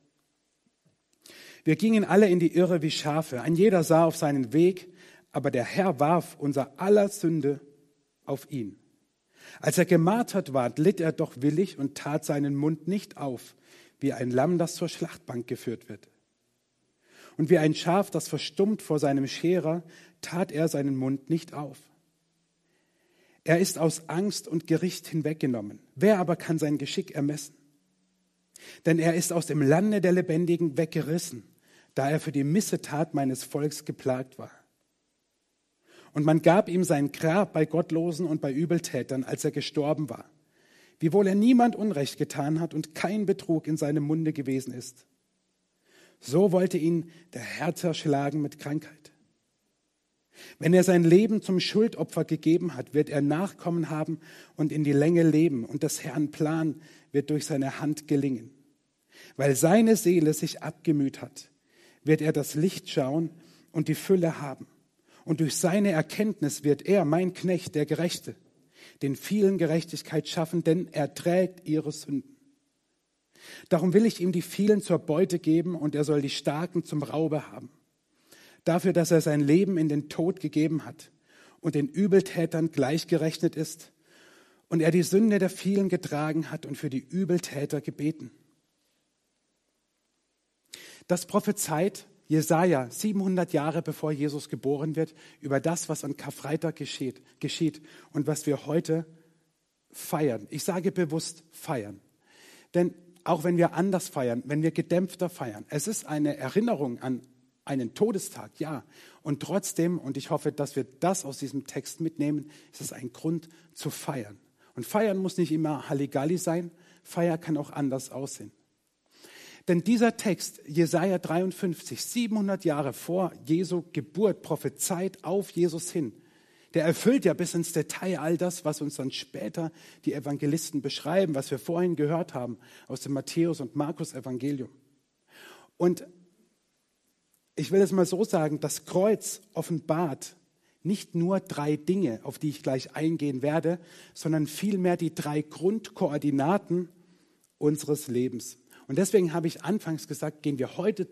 Wir 1.65 1.75
gingen 1.75 2.05
alle 2.05 2.29
in 2.29 2.39
die 2.39 2.55
Irre 2.55 2.83
wie 2.83 2.93
Schafe. 2.93 3.43
Ein 3.43 3.57
jeder 3.57 3.83
sah 3.83 4.05
auf 4.05 4.17
seinen 4.17 4.53
Weg, 4.53 4.93
aber 5.33 5.51
der 5.51 5.65
Herr 5.65 5.99
warf 5.99 6.37
unser 6.39 6.79
aller 6.81 7.09
Sünde 7.09 7.61
auf 8.25 8.49
ihn. 8.49 8.79
Als 9.61 9.77
er 9.77 9.87
gemartert 9.87 10.53
ward, 10.53 10.79
litt 10.79 11.01
er 11.01 11.11
doch 11.11 11.33
willig 11.41 11.79
und 11.79 11.97
tat 11.97 12.25
seinen 12.25 12.55
Mund 12.55 12.87
nicht 12.87 13.17
auf, 13.17 13.57
wie 13.99 14.13
ein 14.13 14.31
Lamm, 14.31 14.57
das 14.57 14.77
zur 14.77 14.89
Schlachtbank 14.89 15.49
geführt 15.49 15.89
wird. 15.89 16.09
Und 17.39 17.51
wie 17.51 17.59
ein 17.59 17.75
Schaf, 17.75 18.11
das 18.11 18.29
verstummt 18.29 18.83
vor 18.83 18.99
seinem 18.99 19.27
Scherer, 19.27 19.85
tat 20.21 20.53
er 20.53 20.69
seinen 20.69 20.97
Mund 20.97 21.31
nicht 21.31 21.55
auf. 21.55 21.79
Er 23.45 23.61
ist 23.61 23.79
aus 23.79 24.09
Angst 24.09 24.49
und 24.49 24.67
Gericht 24.67 25.07
hinweggenommen. 25.07 25.79
Wer 25.95 26.19
aber 26.19 26.37
kann 26.37 26.59
sein 26.59 26.79
Geschick 26.79 27.13
ermessen? 27.13 27.55
Denn 28.85 28.99
er 28.99 29.15
ist 29.15 29.33
aus 29.33 29.47
dem 29.47 29.63
Lande 29.63 30.01
der 30.01 30.13
Lebendigen 30.13 30.77
weggerissen, 30.77 31.45
da 31.95 32.11
er 32.11 32.19
für 32.19 32.33
die 32.33 32.43
Missetat 32.43 33.15
meines 33.15 33.45
Volks 33.45 33.85
geplagt 33.85 34.39
war. 34.39 34.51
Und 36.13 36.25
man 36.25 36.43
gab 36.43 36.69
ihm 36.69 36.83
sein 36.83 37.13
Grab 37.13 37.53
bei 37.53 37.67
Gottlosen 37.67 38.27
und 38.27 38.41
bei 38.41 38.53
Übeltätern, 38.53 39.23
als 39.23 39.45
er 39.45 39.53
gestorben 39.53 40.11
war, 40.11 40.29
wiewohl 40.99 41.29
er 41.29 41.37
niemand 41.37 41.77
Unrecht 41.77 42.19
getan 42.19 42.59
hat 42.59 42.75
und 42.75 42.97
kein 42.97 43.27
Betrug 43.27 43.69
in 43.69 43.77
seinem 43.77 44.03
Munde 44.03 44.33
gewesen 44.33 44.75
ist. 44.75 45.07
So 46.21 46.53
wollte 46.53 46.79
ihn 46.79 47.11
der 47.33 47.43
Herr 47.43 47.75
zerschlagen 47.75 48.43
mit 48.43 48.59
Krankheit. 48.59 49.13
Wenn 50.59 50.75
er 50.75 50.85
sein 50.85 51.05
Leben 51.05 51.43
zum 51.43 51.61
Schuldopfer 51.61 52.25
gegeben 52.25 52.75
hat, 52.75 52.95
wird 52.95 53.11
er 53.11 53.21
Nachkommen 53.21 53.91
haben 53.91 54.21
und 54.57 54.73
in 54.73 54.85
die 54.85 54.93
Länge 54.93 55.23
leben, 55.23 55.65
und 55.65 55.83
des 55.83 56.05
Herrn 56.05 56.31
Plan 56.31 56.81
wird 57.13 57.31
durch 57.31 57.45
seine 57.47 57.81
Hand 57.81 58.09
gelingen. 58.09 58.51
Weil 59.37 59.57
seine 59.57 59.97
Seele 59.97 60.35
sich 60.35 60.63
abgemüht 60.63 61.21
hat, 61.21 61.51
wird 62.05 62.21
er 62.21 62.33
das 62.33 62.55
Licht 62.55 62.89
schauen 62.89 63.31
und 63.73 63.89
die 63.89 63.95
Fülle 63.95 64.41
haben. 64.41 64.67
Und 65.25 65.41
durch 65.41 65.57
seine 65.57 65.91
Erkenntnis 65.91 66.65
wird 66.65 66.87
er, 66.87 67.05
mein 67.05 67.35
Knecht, 67.35 67.75
der 67.75 67.85
Gerechte, 67.85 68.37
den 69.03 69.17
vielen 69.17 69.59
Gerechtigkeit 69.59 70.29
schaffen, 70.29 70.65
denn 70.65 70.89
er 70.93 71.15
trägt 71.15 71.69
ihre 71.69 71.93
Sünden. 71.93 72.38
Darum 73.69 73.93
will 73.93 74.07
ich 74.07 74.21
ihm 74.21 74.33
die 74.33 74.43
vielen 74.43 74.81
zur 74.81 74.99
Beute 74.99 75.39
geben 75.39 75.75
und 75.75 75.95
er 75.95 76.05
soll 76.05 76.23
die 76.23 76.31
Starken 76.31 76.85
zum 76.85 77.03
Raube 77.03 77.51
haben. 77.51 77.71
Dafür, 78.65 78.93
dass 78.93 79.11
er 79.11 79.21
sein 79.21 79.41
Leben 79.41 79.79
in 79.79 79.89
den 79.89 80.09
Tod 80.09 80.41
gegeben 80.41 80.85
hat 80.85 81.11
und 81.61 81.75
den 81.75 81.89
Übeltätern 81.89 82.71
gleichgerechnet 82.71 83.57
ist 83.57 83.93
und 84.69 84.81
er 84.81 84.91
die 84.91 85.03
Sünde 85.03 85.39
der 85.39 85.51
vielen 85.51 85.89
getragen 85.89 86.51
hat 86.51 86.67
und 86.67 86.77
für 86.77 86.91
die 86.91 86.99
Übeltäter 86.99 87.81
gebeten. 87.81 88.31
Das 91.07 91.27
prophezeit 91.27 92.07
Jesaja 92.27 92.91
700 92.91 93.55
Jahre 93.55 93.81
bevor 93.81 94.13
Jesus 94.13 94.51
geboren 94.51 94.95
wird 94.97 95.15
über 95.41 95.61
das, 95.61 95.89
was 95.89 96.05
an 96.05 96.19
Karfreitag 96.19 96.77
geschieht, 96.77 97.23
geschieht 97.41 97.81
und 98.13 98.27
was 98.27 98.47
wir 98.47 98.67
heute 98.67 99.07
feiern. 99.91 100.47
Ich 100.51 100.65
sage 100.65 100.93
bewusst 100.93 101.43
feiern. 101.51 102.01
Denn 102.75 102.95
auch 103.25 103.45
wenn 103.45 103.57
wir 103.57 103.75
anders 103.75 104.09
feiern, 104.09 104.43
wenn 104.47 104.63
wir 104.63 104.71
gedämpfter 104.71 105.29
feiern. 105.29 105.65
Es 105.69 105.89
ist 105.89 106.07
eine 106.07 106.37
Erinnerung 106.37 107.01
an 107.01 107.23
einen 107.65 107.95
Todestag, 107.95 108.59
ja. 108.59 108.83
Und 109.23 109.43
trotzdem, 109.43 109.99
und 109.99 110.17
ich 110.17 110.31
hoffe, 110.31 110.53
dass 110.53 110.75
wir 110.75 110.85
das 110.85 111.25
aus 111.25 111.39
diesem 111.39 111.67
Text 111.67 112.01
mitnehmen, 112.01 112.51
ist 112.73 112.81
es 112.81 112.93
ein 112.93 113.13
Grund 113.13 113.49
zu 113.75 113.91
feiern. 113.91 114.39
Und 114.75 114.87
feiern 114.87 115.19
muss 115.19 115.37
nicht 115.37 115.53
immer 115.53 115.89
Halligalli 115.89 116.39
sein, 116.39 116.71
Feier 117.03 117.37
kann 117.37 117.57
auch 117.57 117.71
anders 117.71 118.11
aussehen. 118.11 118.53
Denn 119.67 119.83
dieser 119.83 120.17
Text, 120.17 120.63
Jesaja 120.67 121.19
53, 121.19 122.03
700 122.03 122.65
Jahre 122.65 122.95
vor 122.95 123.33
Jesu 123.45 123.85
Geburt, 123.93 124.41
prophezeit 124.41 125.23
auf 125.25 125.51
Jesus 125.51 125.91
hin 125.91 126.13
der 126.75 126.85
erfüllt 126.85 127.25
ja 127.25 127.35
bis 127.35 127.55
ins 127.55 127.73
Detail 127.73 128.21
all 128.21 128.37
das, 128.37 128.65
was 128.65 128.81
uns 128.81 128.97
dann 128.97 129.11
später 129.11 129.73
die 130.05 130.13
Evangelisten 130.13 130.83
beschreiben, 130.83 131.35
was 131.35 131.51
wir 131.51 131.59
vorhin 131.59 131.97
gehört 131.97 132.35
haben 132.35 132.59
aus 132.87 133.01
dem 133.01 133.13
Matthäus- 133.13 133.61
und 133.61 133.75
Markus-Evangelium. 133.75 134.69
Und 135.77 136.07
ich 137.57 137.73
will 137.73 137.81
es 137.81 137.93
mal 137.93 138.07
so 138.07 138.25
sagen, 138.25 138.61
das 138.61 138.85
Kreuz 138.85 139.41
offenbart 139.55 140.37
nicht 140.83 141.15
nur 141.15 141.41
drei 141.41 141.77
Dinge, 141.77 142.21
auf 142.23 142.39
die 142.39 142.51
ich 142.51 142.63
gleich 142.63 142.95
eingehen 142.95 143.43
werde, 143.43 143.79
sondern 144.15 144.47
vielmehr 144.47 144.97
die 144.97 145.15
drei 145.15 145.43
Grundkoordinaten 145.43 146.89
unseres 147.59 148.09
Lebens. 148.09 148.59
Und 148.87 148.97
deswegen 148.97 149.33
habe 149.33 149.49
ich 149.49 149.65
anfangs 149.65 150.07
gesagt, 150.07 150.43
gehen 150.43 150.59
wir 150.59 150.77
heute 150.77 151.09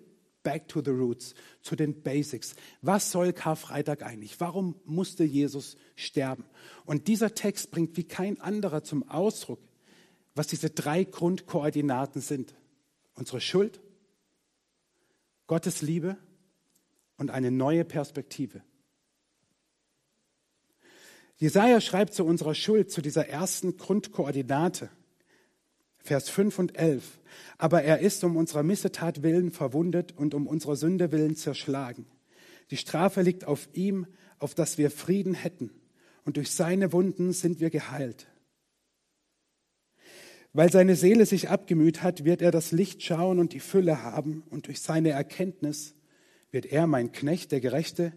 back 0.46 0.68
to 0.68 0.80
the 0.80 0.92
roots, 0.92 1.34
zu 1.60 1.74
den 1.74 2.02
Basics. 2.02 2.54
Was 2.80 3.10
soll 3.10 3.32
Karfreitag 3.32 4.04
eigentlich? 4.04 4.38
Warum 4.38 4.76
musste 4.84 5.24
Jesus 5.24 5.76
sterben? 5.96 6.44
Und 6.84 7.08
dieser 7.08 7.34
Text 7.34 7.72
bringt 7.72 7.96
wie 7.96 8.04
kein 8.04 8.40
anderer 8.40 8.84
zum 8.84 9.10
Ausdruck, 9.10 9.58
was 10.36 10.46
diese 10.46 10.70
drei 10.70 11.02
Grundkoordinaten 11.02 12.20
sind. 12.20 12.54
Unsere 13.14 13.40
Schuld, 13.40 13.80
Gottes 15.48 15.82
Liebe 15.82 16.16
und 17.16 17.32
eine 17.32 17.50
neue 17.50 17.84
Perspektive. 17.84 18.62
Jesaja 21.38 21.80
schreibt 21.80 22.14
zu 22.14 22.24
unserer 22.24 22.54
Schuld, 22.54 22.92
zu 22.92 23.02
dieser 23.02 23.28
ersten 23.28 23.76
Grundkoordinate, 23.78 24.90
Vers 26.06 26.28
5 26.28 26.58
und 26.58 26.78
11. 26.78 27.20
Aber 27.58 27.82
er 27.82 27.98
ist 27.98 28.24
um 28.24 28.36
unserer 28.36 28.62
Missetat 28.62 29.22
willen 29.22 29.50
verwundet 29.50 30.12
und 30.16 30.34
um 30.34 30.46
unserer 30.46 30.76
Sünde 30.76 31.12
willen 31.12 31.36
zerschlagen. 31.36 32.06
Die 32.70 32.76
Strafe 32.76 33.22
liegt 33.22 33.44
auf 33.44 33.68
ihm, 33.74 34.06
auf 34.38 34.54
dass 34.54 34.78
wir 34.78 34.90
Frieden 34.90 35.34
hätten. 35.34 35.70
Und 36.24 36.36
durch 36.36 36.50
seine 36.50 36.92
Wunden 36.92 37.32
sind 37.32 37.60
wir 37.60 37.70
geheilt. 37.70 38.26
Weil 40.52 40.72
seine 40.72 40.96
Seele 40.96 41.26
sich 41.26 41.50
abgemüht 41.50 42.02
hat, 42.02 42.24
wird 42.24 42.40
er 42.40 42.50
das 42.50 42.72
Licht 42.72 43.02
schauen 43.02 43.38
und 43.38 43.52
die 43.52 43.60
Fülle 43.60 44.02
haben. 44.02 44.42
Und 44.48 44.68
durch 44.68 44.80
seine 44.80 45.10
Erkenntnis 45.10 45.94
wird 46.50 46.66
er, 46.66 46.86
mein 46.86 47.12
Knecht, 47.12 47.52
der 47.52 47.60
Gerechte, 47.60 48.12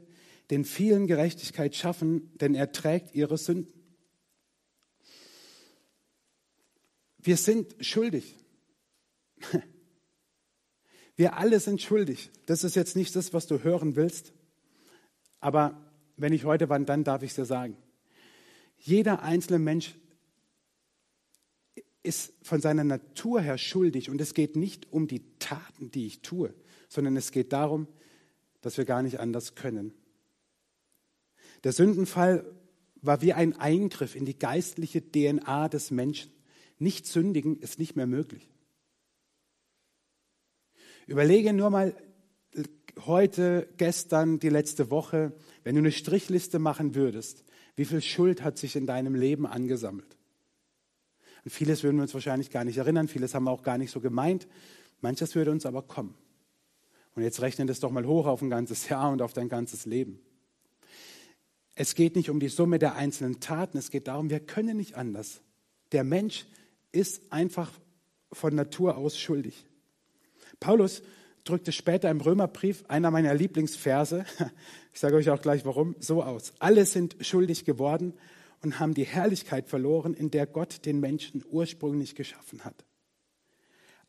den 0.49 0.63
vielen 0.63 1.05
Gerechtigkeit 1.05 1.75
schaffen, 1.75 2.31
denn 2.39 2.55
er 2.55 2.71
trägt 2.71 3.13
ihre 3.13 3.37
Sünden. 3.37 3.78
Wir 7.21 7.37
sind 7.37 7.75
schuldig. 7.79 8.35
Wir 11.15 11.37
alle 11.37 11.59
sind 11.59 11.81
schuldig. 11.81 12.31
Das 12.45 12.63
ist 12.63 12.75
jetzt 12.75 12.95
nicht 12.95 13.15
das, 13.15 13.33
was 13.33 13.45
du 13.45 13.63
hören 13.63 13.95
willst. 13.95 14.31
Aber 15.41 15.91
wenn 16.15 16.33
ich 16.33 16.45
heute 16.45 16.69
wann, 16.69 16.85
dann 16.85 17.03
darf 17.03 17.23
ich 17.23 17.31
es 17.31 17.35
dir 17.35 17.45
sagen. 17.45 17.75
Jeder 18.77 19.21
einzelne 19.21 19.59
Mensch 19.59 19.95
ist 22.03 22.33
von 22.41 22.61
seiner 22.61 22.85
Natur 22.85 23.41
her 23.41 23.57
schuldig. 23.57 24.09
Und 24.09 24.21
es 24.21 24.33
geht 24.33 24.55
nicht 24.55 24.91
um 24.91 25.07
die 25.07 25.37
Taten, 25.39 25.91
die 25.91 26.07
ich 26.07 26.21
tue, 26.21 26.53
sondern 26.87 27.17
es 27.17 27.31
geht 27.31 27.51
darum, 27.51 27.87
dass 28.61 28.77
wir 28.77 28.85
gar 28.85 29.01
nicht 29.01 29.19
anders 29.19 29.55
können. 29.55 29.93
Der 31.63 31.73
Sündenfall 31.73 32.45
war 33.01 33.21
wie 33.21 33.33
ein 33.33 33.57
Eingriff 33.57 34.15
in 34.15 34.25
die 34.25 34.39
geistliche 34.39 35.01
DNA 35.01 35.67
des 35.69 35.91
Menschen. 35.91 36.31
Nicht 36.79 37.05
sündigen 37.05 37.57
ist 37.57 37.77
nicht 37.77 37.95
mehr 37.95 38.07
möglich. 38.07 38.49
Überlege 41.07 41.53
nur 41.53 41.69
mal 41.69 41.93
heute, 43.05 43.67
gestern, 43.77 44.39
die 44.39 44.49
letzte 44.49 44.89
Woche, 44.89 45.33
wenn 45.63 45.75
du 45.75 45.79
eine 45.79 45.91
Strichliste 45.91 46.59
machen 46.59 46.95
würdest, 46.95 47.43
wie 47.75 47.85
viel 47.85 48.01
Schuld 48.01 48.43
hat 48.43 48.57
sich 48.57 48.75
in 48.75 48.85
deinem 48.85 49.15
Leben 49.15 49.45
angesammelt? 49.45 50.17
Und 51.43 51.51
vieles 51.51 51.83
würden 51.83 51.97
wir 51.97 52.03
uns 52.03 52.13
wahrscheinlich 52.13 52.49
gar 52.49 52.63
nicht 52.63 52.77
erinnern, 52.77 53.07
vieles 53.07 53.33
haben 53.33 53.45
wir 53.45 53.51
auch 53.51 53.63
gar 53.63 53.77
nicht 53.77 53.91
so 53.91 54.01
gemeint, 54.01 54.47
manches 55.01 55.35
würde 55.35 55.51
uns 55.51 55.65
aber 55.65 55.81
kommen. 55.81 56.15
Und 57.15 57.23
jetzt 57.23 57.41
rechne 57.41 57.65
das 57.65 57.79
doch 57.79 57.91
mal 57.91 58.05
hoch 58.05 58.27
auf 58.27 58.41
ein 58.41 58.49
ganzes 58.49 58.87
Jahr 58.89 59.11
und 59.11 59.21
auf 59.21 59.33
dein 59.33 59.49
ganzes 59.49 59.85
Leben. 59.85 60.19
Es 61.75 61.95
geht 61.95 62.15
nicht 62.15 62.29
um 62.29 62.39
die 62.39 62.49
Summe 62.49 62.77
der 62.77 62.95
einzelnen 62.95 63.39
Taten, 63.39 63.77
es 63.77 63.89
geht 63.89 64.07
darum, 64.07 64.29
wir 64.29 64.41
können 64.41 64.77
nicht 64.77 64.95
anders. 64.95 65.41
Der 65.91 66.03
Mensch 66.03 66.45
ist 66.91 67.31
einfach 67.31 67.71
von 68.31 68.55
Natur 68.55 68.97
aus 68.97 69.17
schuldig. 69.17 69.65
Paulus 70.59 71.01
drückte 71.43 71.71
später 71.71 72.09
im 72.09 72.21
Römerbrief, 72.21 72.83
einer 72.87 73.11
meiner 73.11 73.33
Lieblingsverse, 73.33 74.25
ich 74.93 74.99
sage 74.99 75.15
euch 75.15 75.29
auch 75.29 75.41
gleich 75.41 75.65
warum, 75.65 75.95
so 75.99 76.23
aus. 76.23 76.53
Alle 76.59 76.85
sind 76.85 77.15
schuldig 77.21 77.65
geworden 77.65 78.13
und 78.61 78.79
haben 78.79 78.93
die 78.93 79.05
Herrlichkeit 79.05 79.67
verloren, 79.67 80.13
in 80.13 80.31
der 80.31 80.45
Gott 80.45 80.85
den 80.85 80.99
Menschen 80.99 81.43
ursprünglich 81.49 82.15
geschaffen 82.15 82.65
hat. 82.65 82.85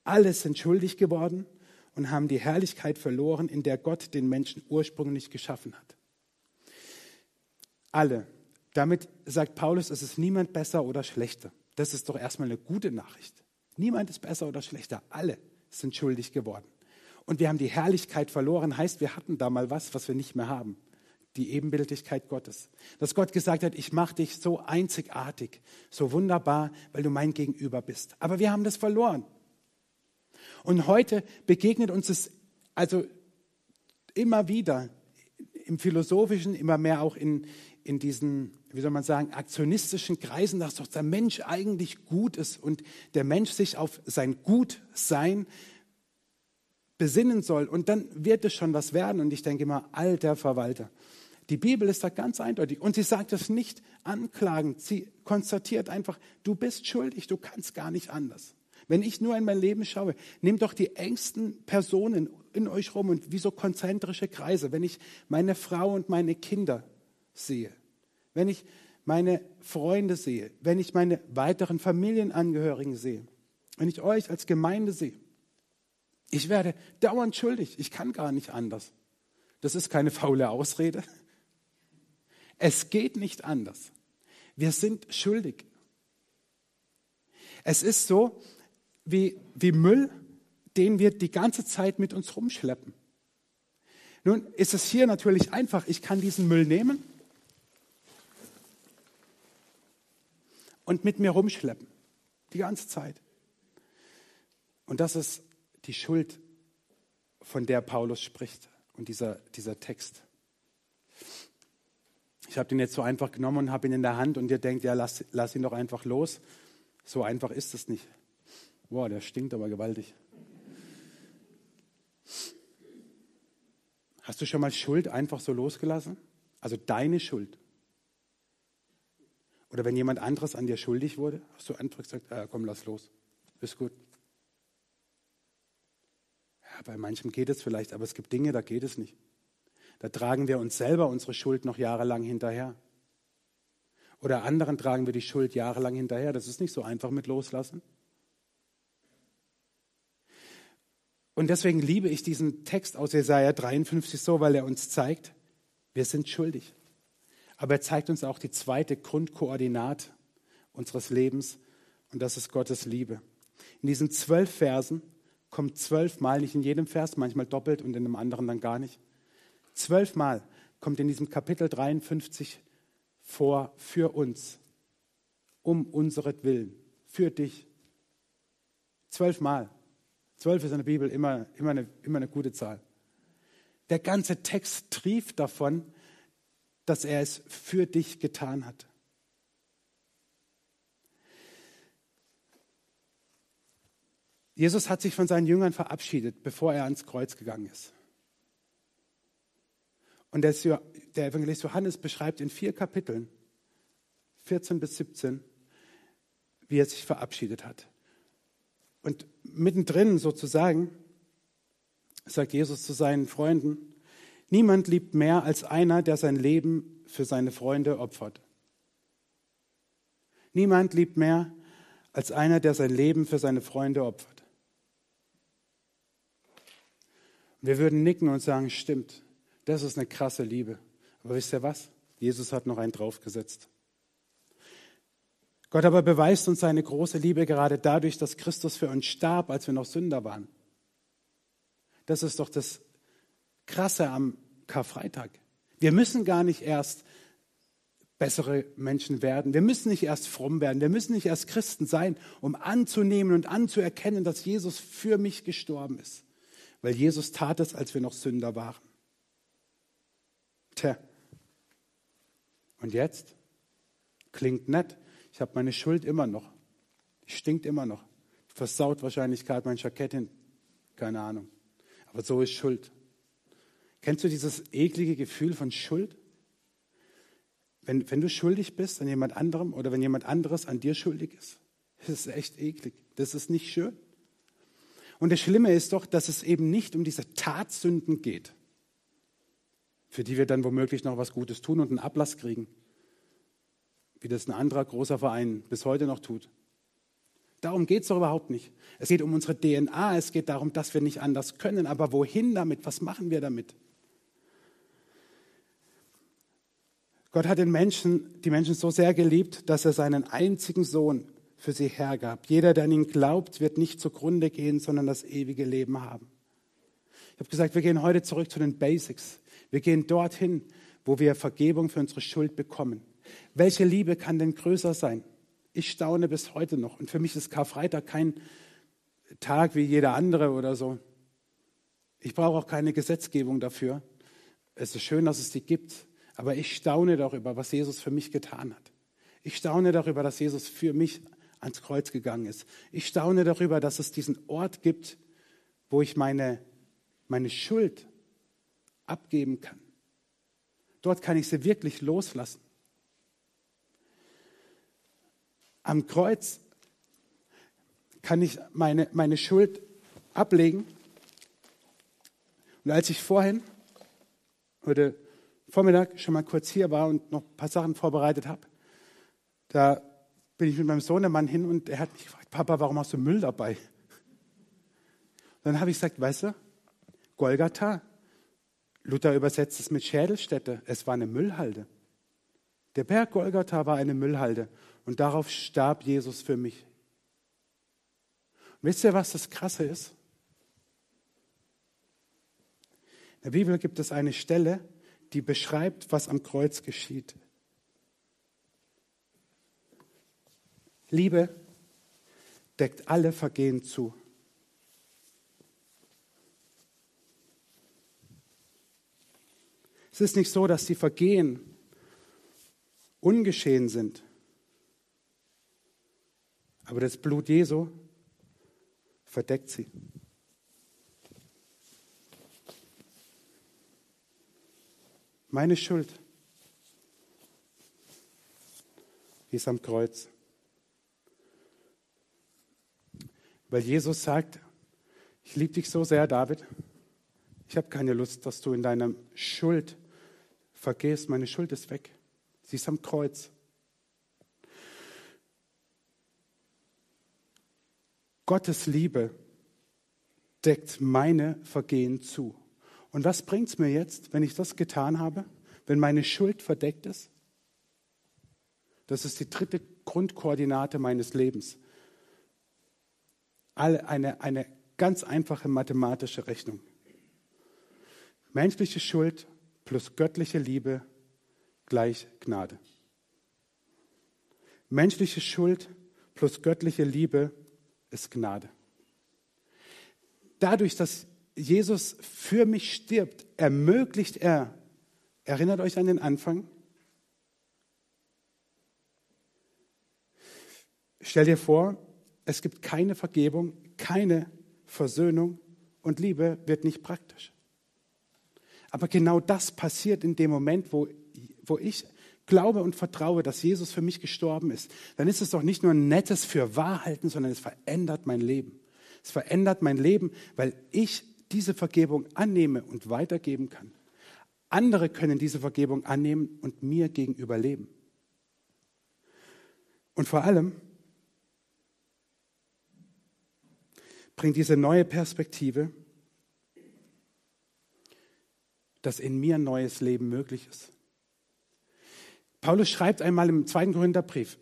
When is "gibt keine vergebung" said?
492.63-493.75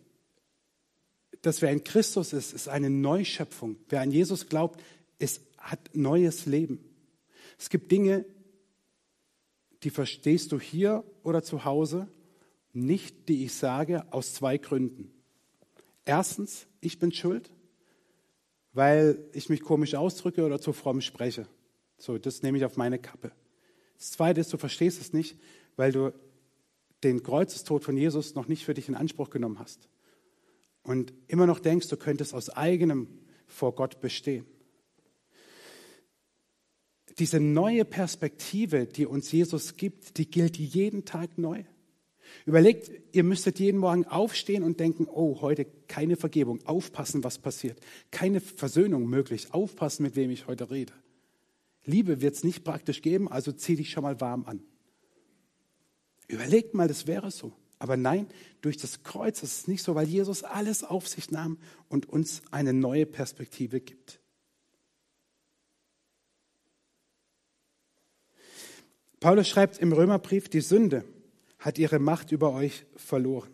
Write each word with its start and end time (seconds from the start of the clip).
dass 1.41 1.61
wer 1.61 1.71
in 1.71 1.83
Christus 1.83 2.33
ist, 2.33 2.53
ist 2.53 2.67
eine 2.67 2.89
Neuschöpfung. 2.89 3.77
Wer 3.89 4.01
an 4.01 4.11
Jesus 4.11 4.47
glaubt, 4.47 4.81
ist, 5.19 5.41
hat 5.59 5.89
neues 5.93 6.45
Leben. 6.45 6.79
Es 7.57 7.69
gibt 7.69 7.91
Dinge, 7.91 8.25
die 9.83 9.89
verstehst 9.89 10.51
du 10.51 10.59
hier 10.59 11.03
oder 11.23 11.43
zu 11.43 11.65
Hause 11.65 12.07
nicht, 12.73 13.29
die 13.29 13.45
ich 13.45 13.53
sage, 13.53 14.05
aus 14.11 14.33
zwei 14.33 14.57
Gründen. 14.57 15.11
Erstens, 16.05 16.67
ich 16.81 16.99
bin 16.99 17.11
schuld, 17.11 17.51
weil 18.73 19.23
ich 19.33 19.49
mich 19.49 19.61
komisch 19.61 19.95
ausdrücke 19.95 20.45
oder 20.45 20.59
zu 20.59 20.73
fromm 20.73 21.01
spreche. 21.01 21.47
So, 21.97 22.17
das 22.17 22.43
nehme 22.43 22.57
ich 22.57 22.65
auf 22.65 22.77
meine 22.77 22.99
Kappe. 22.99 23.31
Das 23.97 24.11
Zweite 24.11 24.39
ist, 24.39 24.53
du 24.53 24.57
verstehst 24.57 25.01
es 25.01 25.13
nicht, 25.13 25.37
weil 25.75 25.91
du 25.91 26.13
den 27.03 27.23
Kreuzestod 27.23 27.83
von 27.83 27.97
Jesus 27.97 28.35
noch 28.35 28.47
nicht 28.47 28.65
für 28.65 28.73
dich 28.73 28.87
in 28.87 28.95
Anspruch 28.95 29.29
genommen 29.29 29.59
hast 29.59 29.89
und 30.83 31.13
immer 31.27 31.45
noch 31.45 31.59
denkst, 31.59 31.87
du 31.87 31.97
könntest 31.97 32.33
aus 32.33 32.49
eigenem 32.49 33.07
vor 33.47 33.75
Gott 33.75 33.99
bestehen. 34.01 34.45
Diese 37.19 37.39
neue 37.39 37.85
Perspektive, 37.85 38.85
die 38.85 39.05
uns 39.05 39.31
Jesus 39.31 39.75
gibt, 39.75 40.17
die 40.17 40.29
gilt 40.29 40.57
jeden 40.57 41.05
Tag 41.05 41.37
neu. 41.37 41.63
Überlegt, 42.45 42.91
ihr 43.11 43.23
müsstet 43.23 43.59
jeden 43.59 43.79
Morgen 43.79 44.05
aufstehen 44.05 44.63
und 44.63 44.79
denken, 44.79 45.07
oh, 45.09 45.41
heute 45.41 45.65
keine 45.87 46.15
Vergebung, 46.15 46.65
aufpassen, 46.65 47.23
was 47.23 47.39
passiert. 47.39 47.79
Keine 48.11 48.39
Versöhnung 48.39 49.07
möglich, 49.07 49.53
aufpassen, 49.53 50.03
mit 50.03 50.15
wem 50.15 50.29
ich 50.29 50.47
heute 50.47 50.71
rede. 50.71 50.93
Liebe 51.85 52.21
wird 52.21 52.35
es 52.35 52.43
nicht 52.43 52.63
praktisch 52.63 53.01
geben, 53.01 53.29
also 53.29 53.51
zieh 53.51 53.75
dich 53.75 53.89
schon 53.89 54.03
mal 54.03 54.21
warm 54.21 54.45
an. 54.45 54.61
Überlegt 56.27 56.73
mal, 56.73 56.87
das 56.87 57.07
wäre 57.07 57.31
so. 57.31 57.51
Aber 57.79 57.97
nein, 57.97 58.27
durch 58.61 58.77
das 58.77 59.03
Kreuz 59.03 59.41
ist 59.41 59.61
es 59.61 59.67
nicht 59.67 59.83
so, 59.83 59.95
weil 59.95 60.07
Jesus 60.07 60.43
alles 60.43 60.83
auf 60.83 61.07
sich 61.07 61.31
nahm 61.31 61.57
und 61.87 62.07
uns 62.07 62.41
eine 62.51 62.73
neue 62.73 63.05
Perspektive 63.05 63.79
gibt. 63.79 64.19
Paulus 69.19 69.47
schreibt 69.47 69.77
im 69.79 69.91
Römerbrief, 69.91 70.49
die 70.49 70.61
Sünde 70.61 71.03
hat 71.59 71.77
ihre 71.77 71.99
Macht 71.99 72.31
über 72.31 72.53
euch 72.53 72.85
verloren. 72.95 73.49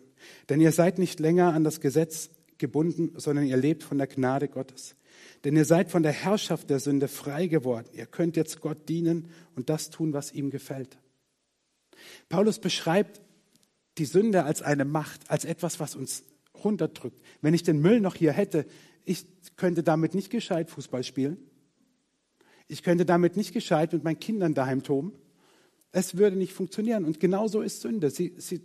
Denn 0.48 0.60
ihr 0.60 0.72
seid 0.72 0.98
nicht 0.98 1.20
länger 1.20 1.52
an 1.52 1.64
das 1.64 1.80
Gesetz 1.80 2.30
gebunden, 2.58 3.12
sondern 3.16 3.46
ihr 3.46 3.56
lebt 3.56 3.82
von 3.82 3.98
der 3.98 4.06
Gnade 4.06 4.48
Gottes. 4.48 4.94
Denn 5.44 5.56
ihr 5.56 5.64
seid 5.64 5.90
von 5.90 6.02
der 6.02 6.12
Herrschaft 6.12 6.70
der 6.70 6.80
Sünde 6.80 7.08
frei 7.08 7.46
geworden. 7.46 7.88
Ihr 7.92 8.06
könnt 8.06 8.36
jetzt 8.36 8.60
Gott 8.60 8.88
dienen 8.88 9.30
und 9.54 9.68
das 9.68 9.90
tun, 9.90 10.12
was 10.12 10.32
ihm 10.32 10.50
gefällt. 10.50 10.98
Paulus 12.28 12.58
beschreibt 12.58 13.20
die 13.98 14.04
Sünde 14.04 14.44
als 14.44 14.62
eine 14.62 14.84
Macht, 14.84 15.30
als 15.30 15.44
etwas, 15.44 15.80
was 15.80 15.96
uns 15.96 16.24
runterdrückt. 16.62 17.20
Wenn 17.40 17.54
ich 17.54 17.62
den 17.62 17.80
Müll 17.80 18.00
noch 18.00 18.14
hier 18.14 18.32
hätte, 18.32 18.66
ich 19.04 19.26
könnte 19.56 19.82
damit 19.82 20.14
nicht 20.14 20.30
gescheit 20.30 20.70
Fußball 20.70 21.04
spielen. 21.04 21.38
Ich 22.68 22.82
könnte 22.82 23.04
damit 23.04 23.36
nicht 23.36 23.52
gescheit 23.52 23.92
mit 23.92 24.04
meinen 24.04 24.18
Kindern 24.18 24.54
daheim 24.54 24.82
toben. 24.82 25.12
Es 25.96 26.18
würde 26.18 26.36
nicht 26.36 26.52
funktionieren. 26.52 27.06
Und 27.06 27.20
genauso 27.20 27.62
ist 27.62 27.80
Sünde. 27.80 28.10
Sie, 28.10 28.34
sie, 28.36 28.60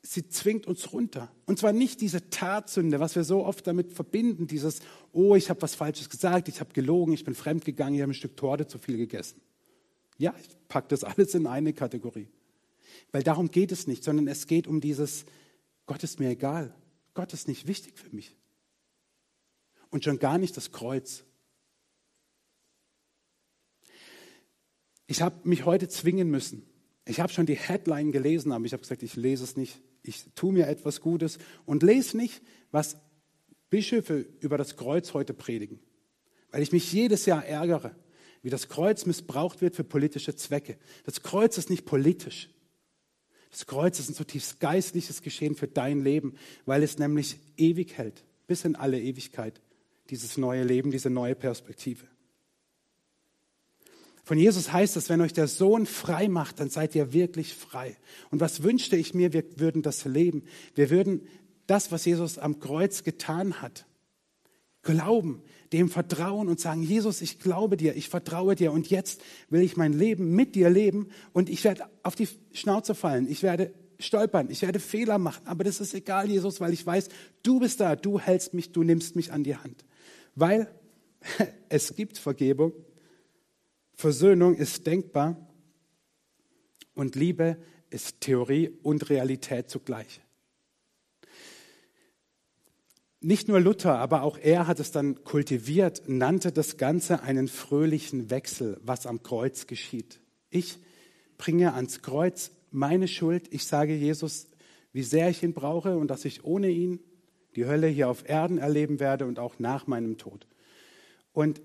sie 0.00 0.28
zwingt 0.30 0.66
uns 0.66 0.94
runter. 0.94 1.30
Und 1.44 1.58
zwar 1.58 1.74
nicht 1.74 2.00
diese 2.00 2.30
Tatsünde, 2.30 3.00
was 3.00 3.16
wir 3.16 3.22
so 3.22 3.44
oft 3.44 3.66
damit 3.66 3.92
verbinden, 3.92 4.46
dieses, 4.46 4.80
oh, 5.12 5.34
ich 5.34 5.50
habe 5.50 5.60
was 5.60 5.74
Falsches 5.74 6.08
gesagt, 6.08 6.48
ich 6.48 6.60
habe 6.60 6.72
gelogen, 6.72 7.12
ich 7.12 7.24
bin 7.24 7.34
fremdgegangen, 7.34 7.96
ich 7.96 8.00
habe 8.00 8.12
ein 8.12 8.14
Stück 8.14 8.34
Torte 8.34 8.66
zu 8.66 8.78
viel 8.78 8.96
gegessen. 8.96 9.42
Ja, 10.16 10.34
ich 10.40 10.56
packe 10.68 10.88
das 10.88 11.04
alles 11.04 11.34
in 11.34 11.46
eine 11.46 11.74
Kategorie. 11.74 12.28
Weil 13.12 13.22
darum 13.22 13.50
geht 13.50 13.70
es 13.70 13.86
nicht, 13.86 14.04
sondern 14.04 14.26
es 14.26 14.46
geht 14.46 14.66
um 14.66 14.80
dieses, 14.80 15.26
Gott 15.84 16.02
ist 16.02 16.18
mir 16.18 16.30
egal. 16.30 16.74
Gott 17.12 17.34
ist 17.34 17.46
nicht 17.46 17.66
wichtig 17.66 17.98
für 17.98 18.08
mich. 18.08 18.34
Und 19.90 20.02
schon 20.02 20.18
gar 20.18 20.38
nicht 20.38 20.56
das 20.56 20.72
Kreuz. 20.72 21.24
Ich 25.06 25.22
habe 25.22 25.48
mich 25.48 25.64
heute 25.64 25.88
zwingen 25.88 26.30
müssen. 26.30 26.66
Ich 27.06 27.20
habe 27.20 27.32
schon 27.32 27.46
die 27.46 27.56
Headline 27.56 28.12
gelesen, 28.12 28.52
aber 28.52 28.64
ich 28.64 28.72
habe 28.72 28.82
gesagt, 28.82 29.02
ich 29.02 29.16
lese 29.16 29.44
es 29.44 29.56
nicht. 29.56 29.82
Ich 30.02 30.24
tue 30.34 30.52
mir 30.52 30.68
etwas 30.68 31.00
Gutes 31.00 31.38
und 31.66 31.82
lese 31.82 32.16
nicht, 32.16 32.42
was 32.70 32.96
Bischöfe 33.70 34.26
über 34.40 34.58
das 34.58 34.76
Kreuz 34.76 35.12
heute 35.14 35.34
predigen. 35.34 35.80
Weil 36.50 36.62
ich 36.62 36.72
mich 36.72 36.92
jedes 36.92 37.26
Jahr 37.26 37.44
ärgere 37.44 37.94
wie 38.44 38.50
das 38.50 38.68
Kreuz 38.68 39.06
missbraucht 39.06 39.62
wird 39.62 39.74
für 39.74 39.84
politische 39.84 40.36
Zwecke. 40.36 40.76
Das 41.04 41.22
Kreuz 41.22 41.56
ist 41.56 41.70
nicht 41.70 41.86
politisch. 41.86 42.50
Das 43.50 43.64
Kreuz 43.64 43.98
ist 43.98 44.10
ein 44.10 44.14
zutiefst 44.14 44.60
geistliches 44.60 45.22
Geschehen 45.22 45.54
für 45.54 45.66
dein 45.66 46.04
Leben, 46.04 46.34
weil 46.66 46.82
es 46.82 46.98
nämlich 46.98 47.38
ewig 47.56 47.96
hält, 47.96 48.22
bis 48.46 48.66
in 48.66 48.76
alle 48.76 49.00
Ewigkeit, 49.00 49.62
dieses 50.10 50.36
neue 50.36 50.62
Leben, 50.62 50.90
diese 50.90 51.08
neue 51.08 51.34
Perspektive. 51.34 52.04
Von 54.24 54.38
Jesus 54.38 54.72
heißt 54.72 54.96
es, 54.96 55.10
wenn 55.10 55.20
euch 55.20 55.34
der 55.34 55.48
Sohn 55.48 55.84
frei 55.84 56.28
macht, 56.28 56.58
dann 56.58 56.70
seid 56.70 56.94
ihr 56.94 57.12
wirklich 57.12 57.54
frei. 57.54 57.96
Und 58.30 58.40
was 58.40 58.62
wünschte 58.62 58.96
ich 58.96 59.12
mir, 59.12 59.34
wir 59.34 59.44
würden 59.56 59.82
das 59.82 60.06
leben. 60.06 60.44
Wir 60.74 60.88
würden 60.88 61.28
das, 61.66 61.92
was 61.92 62.06
Jesus 62.06 62.38
am 62.38 62.58
Kreuz 62.58 63.04
getan 63.04 63.60
hat, 63.60 63.86
glauben, 64.82 65.42
dem 65.72 65.88
vertrauen 65.88 66.48
und 66.48 66.60
sagen, 66.60 66.82
Jesus, 66.82 67.20
ich 67.20 67.38
glaube 67.38 67.76
dir, 67.76 67.96
ich 67.96 68.08
vertraue 68.08 68.54
dir 68.54 68.72
und 68.72 68.88
jetzt 68.88 69.20
will 69.50 69.62
ich 69.62 69.76
mein 69.76 69.92
Leben 69.92 70.34
mit 70.34 70.54
dir 70.54 70.70
leben 70.70 71.08
und 71.32 71.50
ich 71.50 71.64
werde 71.64 71.84
auf 72.02 72.14
die 72.14 72.28
Schnauze 72.52 72.94
fallen, 72.94 73.28
ich 73.28 73.42
werde 73.42 73.72
stolpern, 73.98 74.50
ich 74.50 74.62
werde 74.62 74.80
Fehler 74.80 75.18
machen, 75.18 75.46
aber 75.46 75.64
das 75.64 75.80
ist 75.80 75.94
egal, 75.94 76.30
Jesus, 76.30 76.60
weil 76.60 76.72
ich 76.72 76.84
weiß, 76.84 77.08
du 77.42 77.60
bist 77.60 77.80
da, 77.80 77.96
du 77.96 78.20
hältst 78.20 78.54
mich, 78.54 78.72
du 78.72 78.82
nimmst 78.82 79.16
mich 79.16 79.32
an 79.32 79.42
die 79.42 79.56
Hand. 79.56 79.84
Weil 80.34 80.68
es 81.68 81.94
gibt 81.96 82.18
Vergebung, 82.18 82.72
Versöhnung 83.94 84.54
ist 84.54 84.86
denkbar 84.86 85.36
und 86.94 87.14
Liebe 87.14 87.58
ist 87.90 88.20
Theorie 88.20 88.70
und 88.82 89.08
Realität 89.08 89.70
zugleich. 89.70 90.20
Nicht 93.20 93.48
nur 93.48 93.58
Luther, 93.58 93.98
aber 93.98 94.22
auch 94.22 94.36
er 94.36 94.66
hat 94.66 94.80
es 94.80 94.90
dann 94.90 95.24
kultiviert, 95.24 96.02
nannte 96.06 96.52
das 96.52 96.76
Ganze 96.76 97.22
einen 97.22 97.48
fröhlichen 97.48 98.28
Wechsel, 98.28 98.78
was 98.82 99.06
am 99.06 99.22
Kreuz 99.22 99.66
geschieht. 99.66 100.20
Ich 100.50 100.78
bringe 101.38 101.72
ans 101.72 102.02
Kreuz 102.02 102.50
meine 102.70 103.08
Schuld. 103.08 103.48
Ich 103.50 103.64
sage 103.64 103.94
Jesus, 103.94 104.48
wie 104.92 105.02
sehr 105.02 105.30
ich 105.30 105.42
ihn 105.42 105.54
brauche 105.54 105.96
und 105.96 106.08
dass 106.08 106.26
ich 106.26 106.44
ohne 106.44 106.68
ihn 106.68 107.00
die 107.56 107.64
Hölle 107.64 107.86
hier 107.86 108.08
auf 108.08 108.28
Erden 108.28 108.58
erleben 108.58 109.00
werde 109.00 109.26
und 109.26 109.38
auch 109.38 109.58
nach 109.58 109.86
meinem 109.86 110.18
Tod. 110.18 110.46
Und 111.32 111.62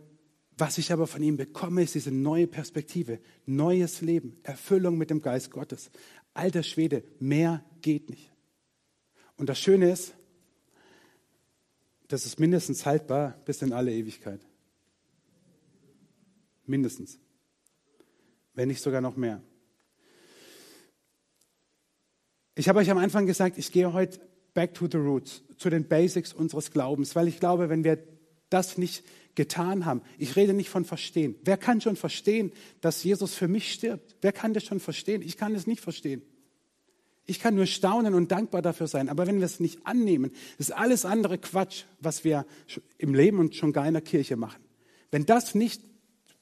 was 0.59 0.77
ich 0.77 0.91
aber 0.91 1.07
von 1.07 1.23
ihm 1.23 1.37
bekomme, 1.37 1.83
ist 1.83 1.95
diese 1.95 2.11
neue 2.11 2.47
Perspektive, 2.47 3.19
neues 3.45 4.01
Leben, 4.01 4.37
Erfüllung 4.43 4.97
mit 4.97 5.09
dem 5.09 5.21
Geist 5.21 5.51
Gottes. 5.51 5.89
Alter 6.33 6.63
Schwede, 6.63 7.03
mehr 7.19 7.63
geht 7.81 8.09
nicht. 8.09 8.31
Und 9.37 9.47
das 9.47 9.59
Schöne 9.59 9.91
ist, 9.91 10.13
das 12.09 12.25
ist 12.25 12.39
mindestens 12.39 12.85
haltbar 12.85 13.39
bis 13.45 13.61
in 13.61 13.71
alle 13.71 13.93
Ewigkeit. 13.93 14.41
Mindestens. 16.65 17.19
Wenn 18.53 18.67
nicht 18.67 18.81
sogar 18.81 19.01
noch 19.01 19.15
mehr. 19.15 19.41
Ich 22.55 22.67
habe 22.67 22.79
euch 22.79 22.91
am 22.91 22.97
Anfang 22.97 23.25
gesagt, 23.25 23.57
ich 23.57 23.71
gehe 23.71 23.93
heute 23.93 24.19
back 24.53 24.73
to 24.73 24.87
the 24.91 24.97
roots, 24.97 25.43
zu 25.57 25.69
den 25.69 25.87
Basics 25.87 26.33
unseres 26.33 26.71
Glaubens, 26.71 27.15
weil 27.15 27.27
ich 27.27 27.39
glaube, 27.39 27.69
wenn 27.69 27.83
wir 27.83 28.03
das 28.49 28.77
nicht 28.77 29.03
getan 29.39 29.85
haben, 29.85 30.01
ich 30.17 30.35
rede 30.35 30.51
nicht 30.51 30.67
von 30.67 30.83
verstehen. 30.83 31.33
Wer 31.45 31.55
kann 31.55 31.79
schon 31.79 31.95
verstehen, 31.95 32.51
dass 32.81 33.05
Jesus 33.05 33.35
für 33.35 33.47
mich 33.47 33.71
stirbt? 33.71 34.17
Wer 34.19 34.33
kann 34.33 34.53
das 34.53 34.65
schon 34.65 34.81
verstehen? 34.81 35.21
Ich 35.21 35.37
kann 35.37 35.55
es 35.55 35.65
nicht 35.65 35.79
verstehen. 35.79 36.21
Ich 37.25 37.39
kann 37.39 37.55
nur 37.55 37.65
staunen 37.65 38.15
und 38.15 38.33
dankbar 38.33 38.61
dafür 38.61 38.87
sein. 38.87 39.07
Aber 39.07 39.27
wenn 39.27 39.37
wir 39.37 39.45
es 39.45 39.61
nicht 39.61 39.87
annehmen, 39.87 40.31
ist 40.57 40.73
alles 40.73 41.05
andere 41.05 41.37
Quatsch, 41.37 41.85
was 42.01 42.25
wir 42.25 42.45
im 42.97 43.13
Leben 43.13 43.39
und 43.39 43.55
schon 43.55 43.71
gar 43.71 43.87
in 43.87 43.93
der 43.93 44.01
Kirche 44.01 44.35
machen. 44.35 44.61
Wenn 45.09 45.25
das 45.25 45.55
nicht 45.55 45.81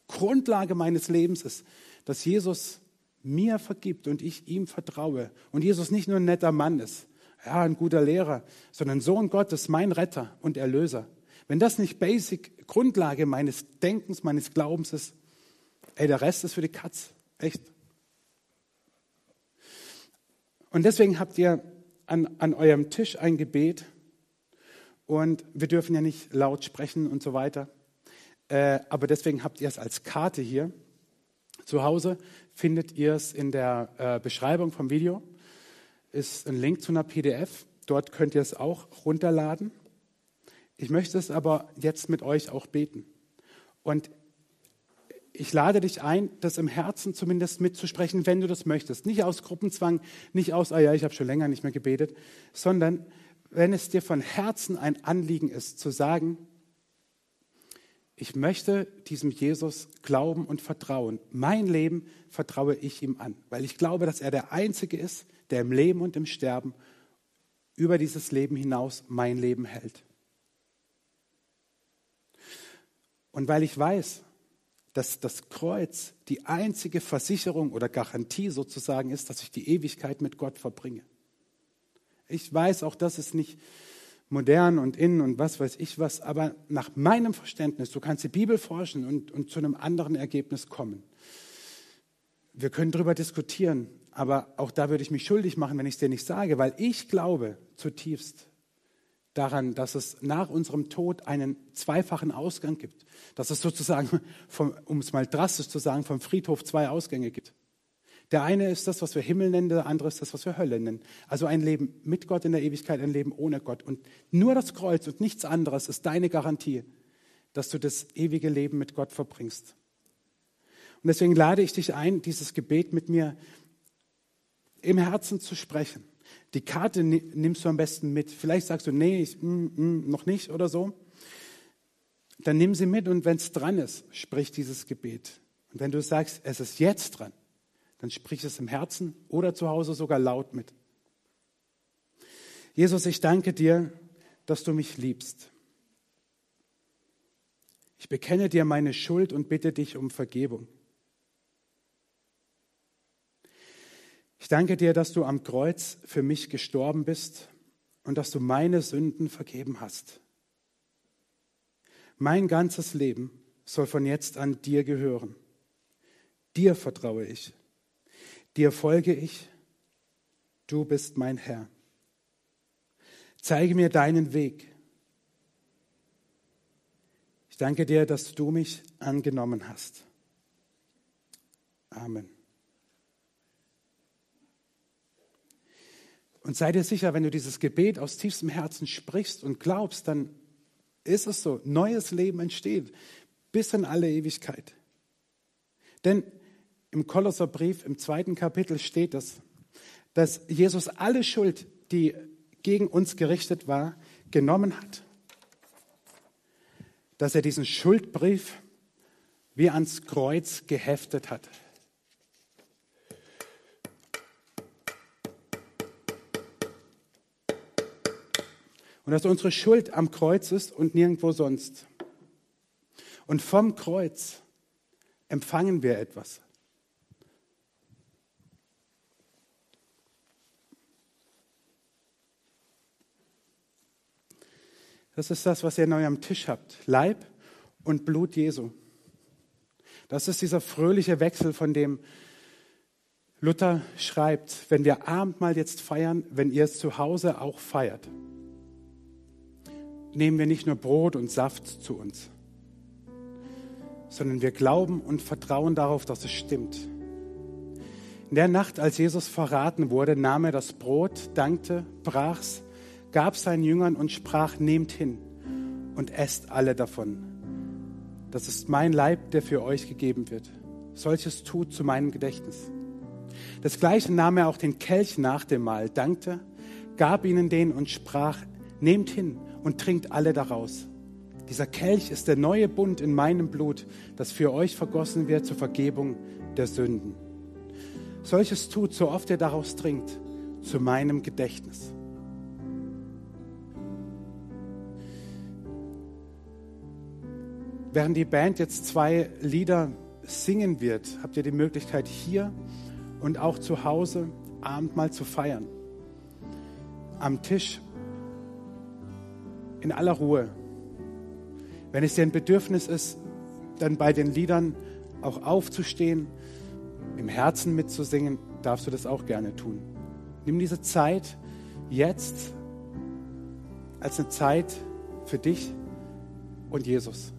Grundlage 0.08 0.74
meines 0.74 1.08
Lebens 1.08 1.44
ist, 1.44 1.68
dass 2.04 2.26
Jesus 2.26 2.80
mir 3.22 3.60
vergibt 3.60 4.08
und 4.08 4.24
ich 4.24 4.48
ihm 4.48 4.66
vertraue 4.66 5.30
und 5.52 5.64
Jesus 5.64 5.92
nicht 5.92 6.08
nur 6.08 6.18
ein 6.18 6.26
netter 6.26 6.52
Mann 6.52 6.80
ist, 6.80 7.06
ja, 7.46 7.62
ein 7.62 7.76
guter 7.76 8.02
Lehrer, 8.02 8.44
sondern 8.72 9.02
Sohn 9.02 9.30
Gottes, 9.30 9.70
mein 9.70 9.92
Retter 9.92 10.36
und 10.42 10.58
Erlöser. 10.58 11.08
Wenn 11.48 11.60
das 11.60 11.80
nicht 11.80 12.00
Basic 12.00 12.68
Grundlage 12.68 13.26
meines 13.26 13.66
Denkens, 13.80 14.24
meines 14.24 14.54
Glaubens 14.54 14.92
ist, 14.94 15.16
ey, 15.96 16.08
der 16.08 16.22
Rest 16.22 16.44
ist 16.44 16.54
für 16.54 16.62
die 16.62 16.70
Katz. 16.70 17.12
Echt. 17.38 17.62
Und 20.72 20.84
deswegen 20.84 21.20
habt 21.20 21.38
ihr 21.38 21.64
an, 22.06 22.36
an 22.40 22.54
eurem 22.54 22.90
Tisch 22.90 23.18
ein 23.18 23.38
Gebet 23.38 23.86
und 25.06 25.46
wir 25.54 25.68
dürfen 25.68 25.96
ja 25.96 26.02
nicht 26.02 26.34
laut 26.34 26.66
sprechen 26.66 27.08
und 27.08 27.24
so 27.24 27.34
weiter. 27.34 27.70
Äh, 28.50 28.80
aber 28.90 29.08
deswegen 29.08 29.44
habt 29.44 29.62
ihr 29.62 29.68
es 29.68 29.80
als 29.80 30.04
Karte 30.04 30.42
hier. 30.42 30.72
Zu 31.66 31.84
Hause 31.84 32.18
findet 32.54 32.94
ihr 32.94 33.14
es 33.14 33.34
in 33.34 33.52
der 33.52 33.90
äh, 33.98 34.20
Beschreibung 34.20 34.72
vom 34.72 34.90
Video. 34.90 35.22
Ist 36.12 36.48
ein 36.48 36.60
Link 36.60 36.82
zu 36.82 36.92
einer 36.92 37.04
PDF. 37.04 37.66
Dort 37.86 38.12
könnt 38.12 38.36
ihr 38.36 38.42
es 38.42 38.54
auch 38.54 38.88
runterladen. 39.06 39.72
Ich 40.78 40.90
möchte 40.90 41.18
es 41.18 41.32
aber 41.32 41.70
jetzt 41.76 42.08
mit 42.08 42.22
euch 42.22 42.50
auch 42.50 42.68
beten. 42.68 43.06
Und 43.84 44.12
ich 45.34 45.54
lade 45.54 45.82
dich 45.82 46.02
ein, 46.02 46.30
das 46.40 46.58
im 46.58 46.68
Herzen 46.68 47.14
zumindest 47.14 47.62
mitzusprechen, 47.62 48.26
wenn 48.26 48.42
du 48.42 48.48
das 48.48 48.66
möchtest. 48.66 49.06
Nicht 49.06 49.24
aus 49.24 49.44
Gruppenzwang, 49.44 50.02
nicht 50.34 50.54
aus, 50.54 50.72
ah 50.72 50.80
ja, 50.80 50.94
ich 50.94 51.04
habe 51.04 51.14
schon 51.14 51.28
länger 51.28 51.48
nicht 51.48 51.64
mehr 51.64 51.72
gebetet, 51.72 52.16
sondern 52.54 53.06
wenn 53.50 53.74
es 53.74 53.90
dir 53.90 54.02
von 54.02 54.22
Herzen 54.22 54.78
ein 54.78 55.04
Anliegen 55.04 55.50
ist, 55.50 55.80
zu 55.80 55.90
sagen, 55.90 56.38
ich 58.16 58.36
möchte 58.36 58.86
diesem 59.08 59.30
Jesus 59.30 59.90
glauben 60.02 60.46
und 60.46 60.60
vertrauen. 60.60 61.20
Mein 61.32 61.68
Leben 61.68 62.08
vertraue 62.30 62.76
ich 62.76 63.04
ihm 63.04 63.18
an, 63.20 63.36
weil 63.50 63.64
ich 63.64 63.78
glaube, 63.78 64.08
dass 64.08 64.22
er 64.22 64.32
der 64.32 64.52
Einzige 64.52 64.98
ist, 64.98 65.28
der 65.52 65.62
im 65.62 65.72
Leben 65.72 66.02
und 66.02 66.16
im 66.16 66.26
Sterben 66.26 66.74
über 67.76 68.00
dieses 68.00 68.32
Leben 68.32 68.56
hinaus 68.56 69.04
mein 69.08 69.38
Leben 69.38 69.66
hält. 69.66 70.04
Und 73.38 73.48
weil 73.48 73.62
ich 73.62 73.78
weiß, 73.78 74.24
dass 74.94 75.20
das 75.20 75.48
Kreuz 75.50 76.14
die 76.28 76.48
einzige 76.48 77.00
Versicherung 77.00 77.72
oder 77.72 77.88
Garantie 77.88 78.50
sozusagen 78.50 79.12
ist, 79.12 79.30
dass 79.30 79.44
ich 79.44 79.52
die 79.52 79.70
Ewigkeit 79.70 80.24
mit 80.24 80.40
Gott 80.40 80.58
verbringe. 80.58 81.04
Ich 82.28 82.52
weiß, 82.52 82.82
auch 82.82 82.96
das 82.96 83.20
ist 83.20 83.36
nicht 83.36 83.60
modern 84.30 84.80
und 84.80 84.98
in 84.98 85.22
und 85.22 85.38
was 85.38 85.60
weiß 85.60 85.76
ich 85.78 86.00
was, 86.00 86.20
aber 86.20 86.56
nach 86.68 86.96
meinem 86.96 87.32
Verständnis, 87.32 87.92
du 87.92 88.00
kannst 88.00 88.24
die 88.24 88.28
Bibel 88.28 88.58
forschen 88.58 89.06
und, 89.06 89.30
und 89.30 89.52
zu 89.52 89.60
einem 89.60 89.76
anderen 89.76 90.16
Ergebnis 90.16 90.66
kommen. 90.66 91.04
Wir 92.54 92.72
können 92.72 92.90
darüber 92.90 93.14
diskutieren, 93.14 93.88
aber 94.10 94.52
auch 94.58 94.72
da 94.72 94.90
würde 94.90 95.04
ich 95.04 95.12
mich 95.12 95.26
schuldig 95.26 95.58
machen, 95.58 95.78
wenn 95.78 95.86
ich 95.86 95.94
es 95.94 96.00
dir 96.00 96.10
nicht 96.10 96.26
sage, 96.26 96.58
weil 96.58 96.74
ich 96.78 97.08
glaube 97.08 97.60
zutiefst 97.76 98.48
daran, 99.38 99.74
dass 99.74 99.96
es 99.96 100.18
nach 100.22 100.50
unserem 100.50 100.90
Tod 100.90 101.28
einen 101.28 101.58
zweifachen 101.74 102.32
Ausgang 102.32 102.78
gibt. 102.78 103.06
Dass 103.36 103.50
es 103.50 103.62
sozusagen, 103.62 104.22
vom, 104.48 104.74
um 104.86 105.00
es 105.00 105.14
mal 105.14 105.26
drastisch 105.26 105.70
zu 105.70 105.80
sagen, 105.80 106.04
vom 106.04 106.20
Friedhof 106.20 106.64
zwei 106.64 106.90
Ausgänge 106.90 107.32
gibt. 107.32 107.54
Der 108.32 108.44
eine 108.44 108.70
ist 108.70 108.88
das, 108.88 109.02
was 109.02 109.16
wir 109.16 109.22
Himmel 109.22 109.50
nennen, 109.50 109.70
der 109.70 109.86
andere 109.86 110.10
ist 110.10 110.22
das, 110.22 110.34
was 110.34 110.46
wir 110.46 110.58
Hölle 110.58 110.80
nennen. 110.80 111.00
Also 111.28 111.46
ein 111.46 111.62
Leben 111.62 111.94
mit 112.04 112.28
Gott 112.28 112.44
in 112.44 112.52
der 112.52 112.62
Ewigkeit, 112.62 113.00
ein 113.00 113.14
Leben 113.14 113.32
ohne 113.32 113.62
Gott. 113.62 113.84
Und 113.84 114.02
nur 114.32 114.54
das 114.54 114.74
Kreuz 114.74 115.08
und 115.08 115.22
nichts 115.22 115.46
anderes 115.46 115.88
ist 115.88 116.06
deine 116.06 116.30
Garantie, 116.30 116.84
dass 117.54 117.70
du 117.70 117.80
das 117.80 118.08
ewige 118.16 118.50
Leben 118.50 118.78
mit 118.78 118.96
Gott 118.96 119.14
verbringst. 119.14 119.76
Und 121.04 121.08
deswegen 121.08 121.36
lade 121.36 121.62
ich 121.62 121.72
dich 121.72 121.94
ein, 121.94 122.22
dieses 122.22 122.54
Gebet 122.54 122.92
mit 122.92 123.08
mir 123.08 123.38
im 124.82 124.98
Herzen 124.98 125.40
zu 125.40 125.56
sprechen. 125.56 126.04
Die 126.54 126.62
Karte 126.62 127.04
nimmst 127.04 127.66
du 127.66 127.70
am 127.70 127.78
besten 127.78 128.14
mit. 128.14 128.32
Vielleicht 128.32 128.68
sagst 128.68 128.88
du, 128.88 128.92
nee, 128.92 129.22
ich, 129.22 129.42
mm, 129.42 129.66
mm, 129.76 130.10
noch 130.10 130.26
nicht 130.26 130.50
oder 130.50 130.70
so. 130.70 130.94
Dann 132.40 132.58
nimm 132.58 132.76
sie 132.76 132.86
mit 132.86 133.08
und 133.08 133.26
wenn 133.26 133.38
es 133.38 133.52
dran 133.52 133.78
ist, 133.78 134.06
sprich 134.12 134.52
dieses 134.52 134.86
Gebet. 134.86 135.42
Und 135.74 135.80
wenn 135.80 135.92
du 135.92 136.02
sagst, 136.02 136.42
es 136.44 136.60
ist 136.60 136.80
jetzt 136.80 137.12
dran, 137.12 137.34
dann 138.00 138.12
sprich 138.12 138.44
es 138.44 138.60
im 138.60 138.68
Herzen 138.68 139.16
oder 139.28 139.54
zu 139.54 139.68
Hause 139.68 139.94
sogar 139.94 140.20
laut 140.20 140.54
mit. 140.54 140.74
Jesus, 142.74 143.06
ich 143.08 143.20
danke 143.22 143.54
dir, 143.54 143.92
dass 144.46 144.64
du 144.64 144.74
mich 144.74 144.98
liebst. 144.98 145.52
Ich 147.98 148.08
bekenne 148.08 148.50
dir 148.50 148.66
meine 148.66 148.94
Schuld 148.94 149.34
und 149.34 149.50
bitte 149.50 149.74
dich 149.74 149.98
um 149.98 150.12
Vergebung. 150.12 150.68
Ich 154.40 154.48
danke 154.48 154.78
dir, 154.78 154.94
dass 154.94 155.14
du 155.14 155.24
am 155.24 155.44
Kreuz 155.44 155.98
für 156.06 156.24
mich 156.24 156.50
gestorben 156.50 157.06
bist 157.06 157.50
und 158.04 158.18
dass 158.18 158.32
du 158.32 158.40
meine 158.40 158.82
Sünden 158.82 159.30
vergeben 159.30 159.82
hast. 159.82 160.20
Mein 162.18 162.48
ganzes 162.48 162.94
Leben 162.94 163.32
soll 163.66 163.88
von 163.88 164.06
jetzt 164.06 164.38
an 164.38 164.62
dir 164.62 164.84
gehören. 164.84 165.36
Dir 166.56 166.76
vertraue 166.76 167.26
ich. 167.26 167.54
Dir 168.56 168.72
folge 168.72 169.14
ich. 169.14 169.50
Du 170.66 170.86
bist 170.86 171.18
mein 171.18 171.38
Herr. 171.38 171.68
Zeige 173.42 173.76
mir 173.76 173.90
deinen 173.90 174.34
Weg. 174.34 174.68
Ich 177.50 177.58
danke 177.58 177.86
dir, 177.86 178.06
dass 178.06 178.34
du 178.34 178.52
mich 178.52 178.84
angenommen 179.00 179.68
hast. 179.68 180.04
Amen. 181.90 182.37
Und 186.48 186.56
sei 186.56 186.72
dir 186.72 186.86
sicher, 186.86 187.14
wenn 187.14 187.24
du 187.24 187.30
dieses 187.30 187.60
Gebet 187.60 188.00
aus 188.00 188.16
tiefstem 188.16 188.48
Herzen 188.48 188.88
sprichst 188.88 189.44
und 189.44 189.60
glaubst, 189.60 190.08
dann 190.08 190.30
ist 191.04 191.28
es 191.28 191.44
so. 191.44 191.60
Neues 191.66 192.12
Leben 192.12 192.40
entsteht 192.40 192.94
bis 193.52 193.74
in 193.74 193.84
alle 193.84 194.10
Ewigkeit. 194.10 194.74
Denn 196.06 196.24
im 196.92 197.06
Kolosserbrief 197.06 197.86
im 197.86 197.98
zweiten 197.98 198.34
Kapitel 198.34 198.80
steht 198.80 199.14
es, 199.14 199.42
dass 200.14 200.40
Jesus 200.48 200.88
alle 200.88 201.26
Schuld, 201.26 201.68
die 201.92 202.16
gegen 202.64 202.88
uns 202.88 203.18
gerichtet 203.18 203.68
war, 203.68 203.98
genommen 204.32 204.80
hat. 204.80 205.04
Dass 207.18 207.36
er 207.36 207.42
diesen 207.42 207.66
Schuldbrief 207.66 208.54
wie 209.54 209.70
ans 209.70 210.04
Kreuz 210.04 210.64
geheftet 210.66 211.30
hat. 211.30 211.50
Und 219.08 219.14
dass 219.14 219.26
unsere 219.26 219.54
Schuld 219.54 219.94
am 219.94 220.12
Kreuz 220.12 220.52
ist 220.52 220.74
und 220.74 220.94
nirgendwo 220.94 221.32
sonst. 221.32 221.88
Und 223.26 223.42
vom 223.42 223.74
Kreuz 223.74 224.42
empfangen 225.30 225.82
wir 225.82 225.98
etwas. 225.98 226.42
Das 235.16 235.32
ist 235.32 235.46
das, 235.46 235.64
was 235.64 235.78
ihr 235.78 235.88
neu 235.88 236.06
am 236.06 236.20
Tisch 236.20 236.50
habt. 236.50 236.78
Leib 236.86 237.26
und 237.86 238.04
Blut 238.04 238.36
Jesu. 238.36 238.72
Das 240.10 240.28
ist 240.28 240.42
dieser 240.42 240.60
fröhliche 240.60 241.22
Wechsel, 241.22 241.54
von 241.54 241.74
dem 241.74 242.00
Luther 243.40 243.82
schreibt, 243.96 244.70
wenn 244.70 244.84
wir 244.84 245.08
Abendmahl 245.08 245.56
jetzt 245.56 245.80
feiern, 245.80 246.26
wenn 246.30 246.52
ihr 246.52 246.66
es 246.66 246.78
zu 246.78 246.98
Hause 246.98 247.40
auch 247.40 247.60
feiert 247.60 248.10
nehmen 250.18 250.40
wir 250.40 250.48
nicht 250.48 250.66
nur 250.66 250.76
Brot 250.76 251.16
und 251.16 251.30
Saft 251.30 251.68
zu 251.68 251.96
uns, 251.96 252.30
sondern 254.10 254.42
wir 254.42 254.52
glauben 254.52 255.00
und 255.00 255.22
vertrauen 255.22 255.76
darauf, 255.76 256.06
dass 256.06 256.26
es 256.26 256.32
stimmt. 256.32 256.76
In 258.30 258.36
der 258.36 258.48
Nacht, 258.48 258.80
als 258.80 258.98
Jesus 258.98 259.28
verraten 259.28 259.90
wurde, 259.90 260.16
nahm 260.16 260.46
er 260.46 260.52
das 260.52 260.74
Brot, 260.74 261.30
dankte, 261.36 261.86
brach's, 262.04 262.64
gab 263.12 263.38
seinen 263.38 263.64
Jüngern 263.64 263.96
und 263.96 264.12
sprach, 264.12 264.60
nehmt 264.60 264.92
hin 264.92 265.20
und 265.96 266.12
esst 266.12 266.52
alle 266.52 266.76
davon. 266.76 267.20
Das 268.32 268.48
ist 268.48 268.68
mein 268.68 268.92
Leib, 268.92 269.32
der 269.32 269.42
für 269.42 269.64
euch 269.64 269.88
gegeben 269.88 270.30
wird. 270.30 270.52
Solches 270.94 271.44
tut 271.44 271.72
zu 271.72 271.84
meinem 271.84 272.12
Gedächtnis. 272.12 272.70
Das 273.62 273.80
gleiche 273.80 274.12
nahm 274.12 274.38
er 274.38 274.48
auch 274.48 274.58
den 274.58 274.80
Kelch 274.80 275.18
nach 275.18 275.46
dem 275.46 275.62
Mahl, 275.62 275.90
dankte, 275.90 276.40
gab 276.98 277.24
ihnen 277.24 277.50
den 277.50 277.72
und 277.72 277.88
sprach, 277.88 278.40
nehmt 278.82 279.10
hin 279.10 279.38
und 279.64 279.80
trinkt 279.80 280.12
alle 280.12 280.34
daraus. 280.34 280.88
Dieser 281.50 281.66
Kelch 281.66 282.12
ist 282.12 282.28
der 282.28 282.36
neue 282.36 282.68
Bund 282.68 283.00
in 283.00 283.14
meinem 283.14 283.50
Blut, 283.50 283.86
das 284.16 284.32
für 284.32 284.52
euch 284.52 284.76
vergossen 284.76 285.28
wird 285.28 285.46
zur 285.46 285.56
Vergebung 285.56 286.18
der 286.58 286.68
Sünden. 286.68 287.16
Solches 288.24 288.68
tut, 288.68 288.94
so 288.94 289.10
oft 289.10 289.30
ihr 289.30 289.38
daraus 289.38 289.76
trinkt, 289.76 290.20
zu 290.62 290.80
meinem 290.82 291.24
Gedächtnis. 291.24 291.94
Während 297.94 298.18
die 298.18 298.26
Band 298.26 298.60
jetzt 298.60 298.86
zwei 298.86 299.30
Lieder 299.42 299.92
singen 300.24 300.82
wird, 300.82 301.18
habt 301.24 301.38
ihr 301.38 301.44
die 301.44 301.52
Möglichkeit 301.52 302.08
hier 302.08 302.52
und 303.22 303.40
auch 303.40 303.58
zu 303.58 303.86
Hause 303.86 304.30
Abendmahl 304.62 305.12
zu 305.12 305.24
feiern. 305.24 305.66
Am 307.20 307.42
Tisch 307.42 307.82
in 309.82 309.92
aller 309.92 310.14
Ruhe. 310.14 310.50
Wenn 311.92 312.04
es 312.04 312.16
dir 312.16 312.24
ein 312.24 312.32
Bedürfnis 312.32 312.88
ist, 312.88 313.18
dann 313.80 313.98
bei 313.98 314.14
den 314.14 314.34
Liedern 314.34 314.76
auch 315.22 315.44
aufzustehen, 315.44 316.28
im 317.18 317.28
Herzen 317.28 317.76
mitzusingen, 317.76 318.38
darfst 318.62 318.86
du 318.88 318.92
das 318.92 319.06
auch 319.06 319.26
gerne 319.26 319.56
tun. 319.56 319.80
Nimm 320.46 320.60
diese 320.60 320.82
Zeit 320.82 321.38
jetzt 321.90 322.54
als 324.00 324.20
eine 324.20 324.30
Zeit 324.30 324.74
für 325.26 325.38
dich 325.38 325.74
und 326.70 326.86
Jesus. 326.86 327.34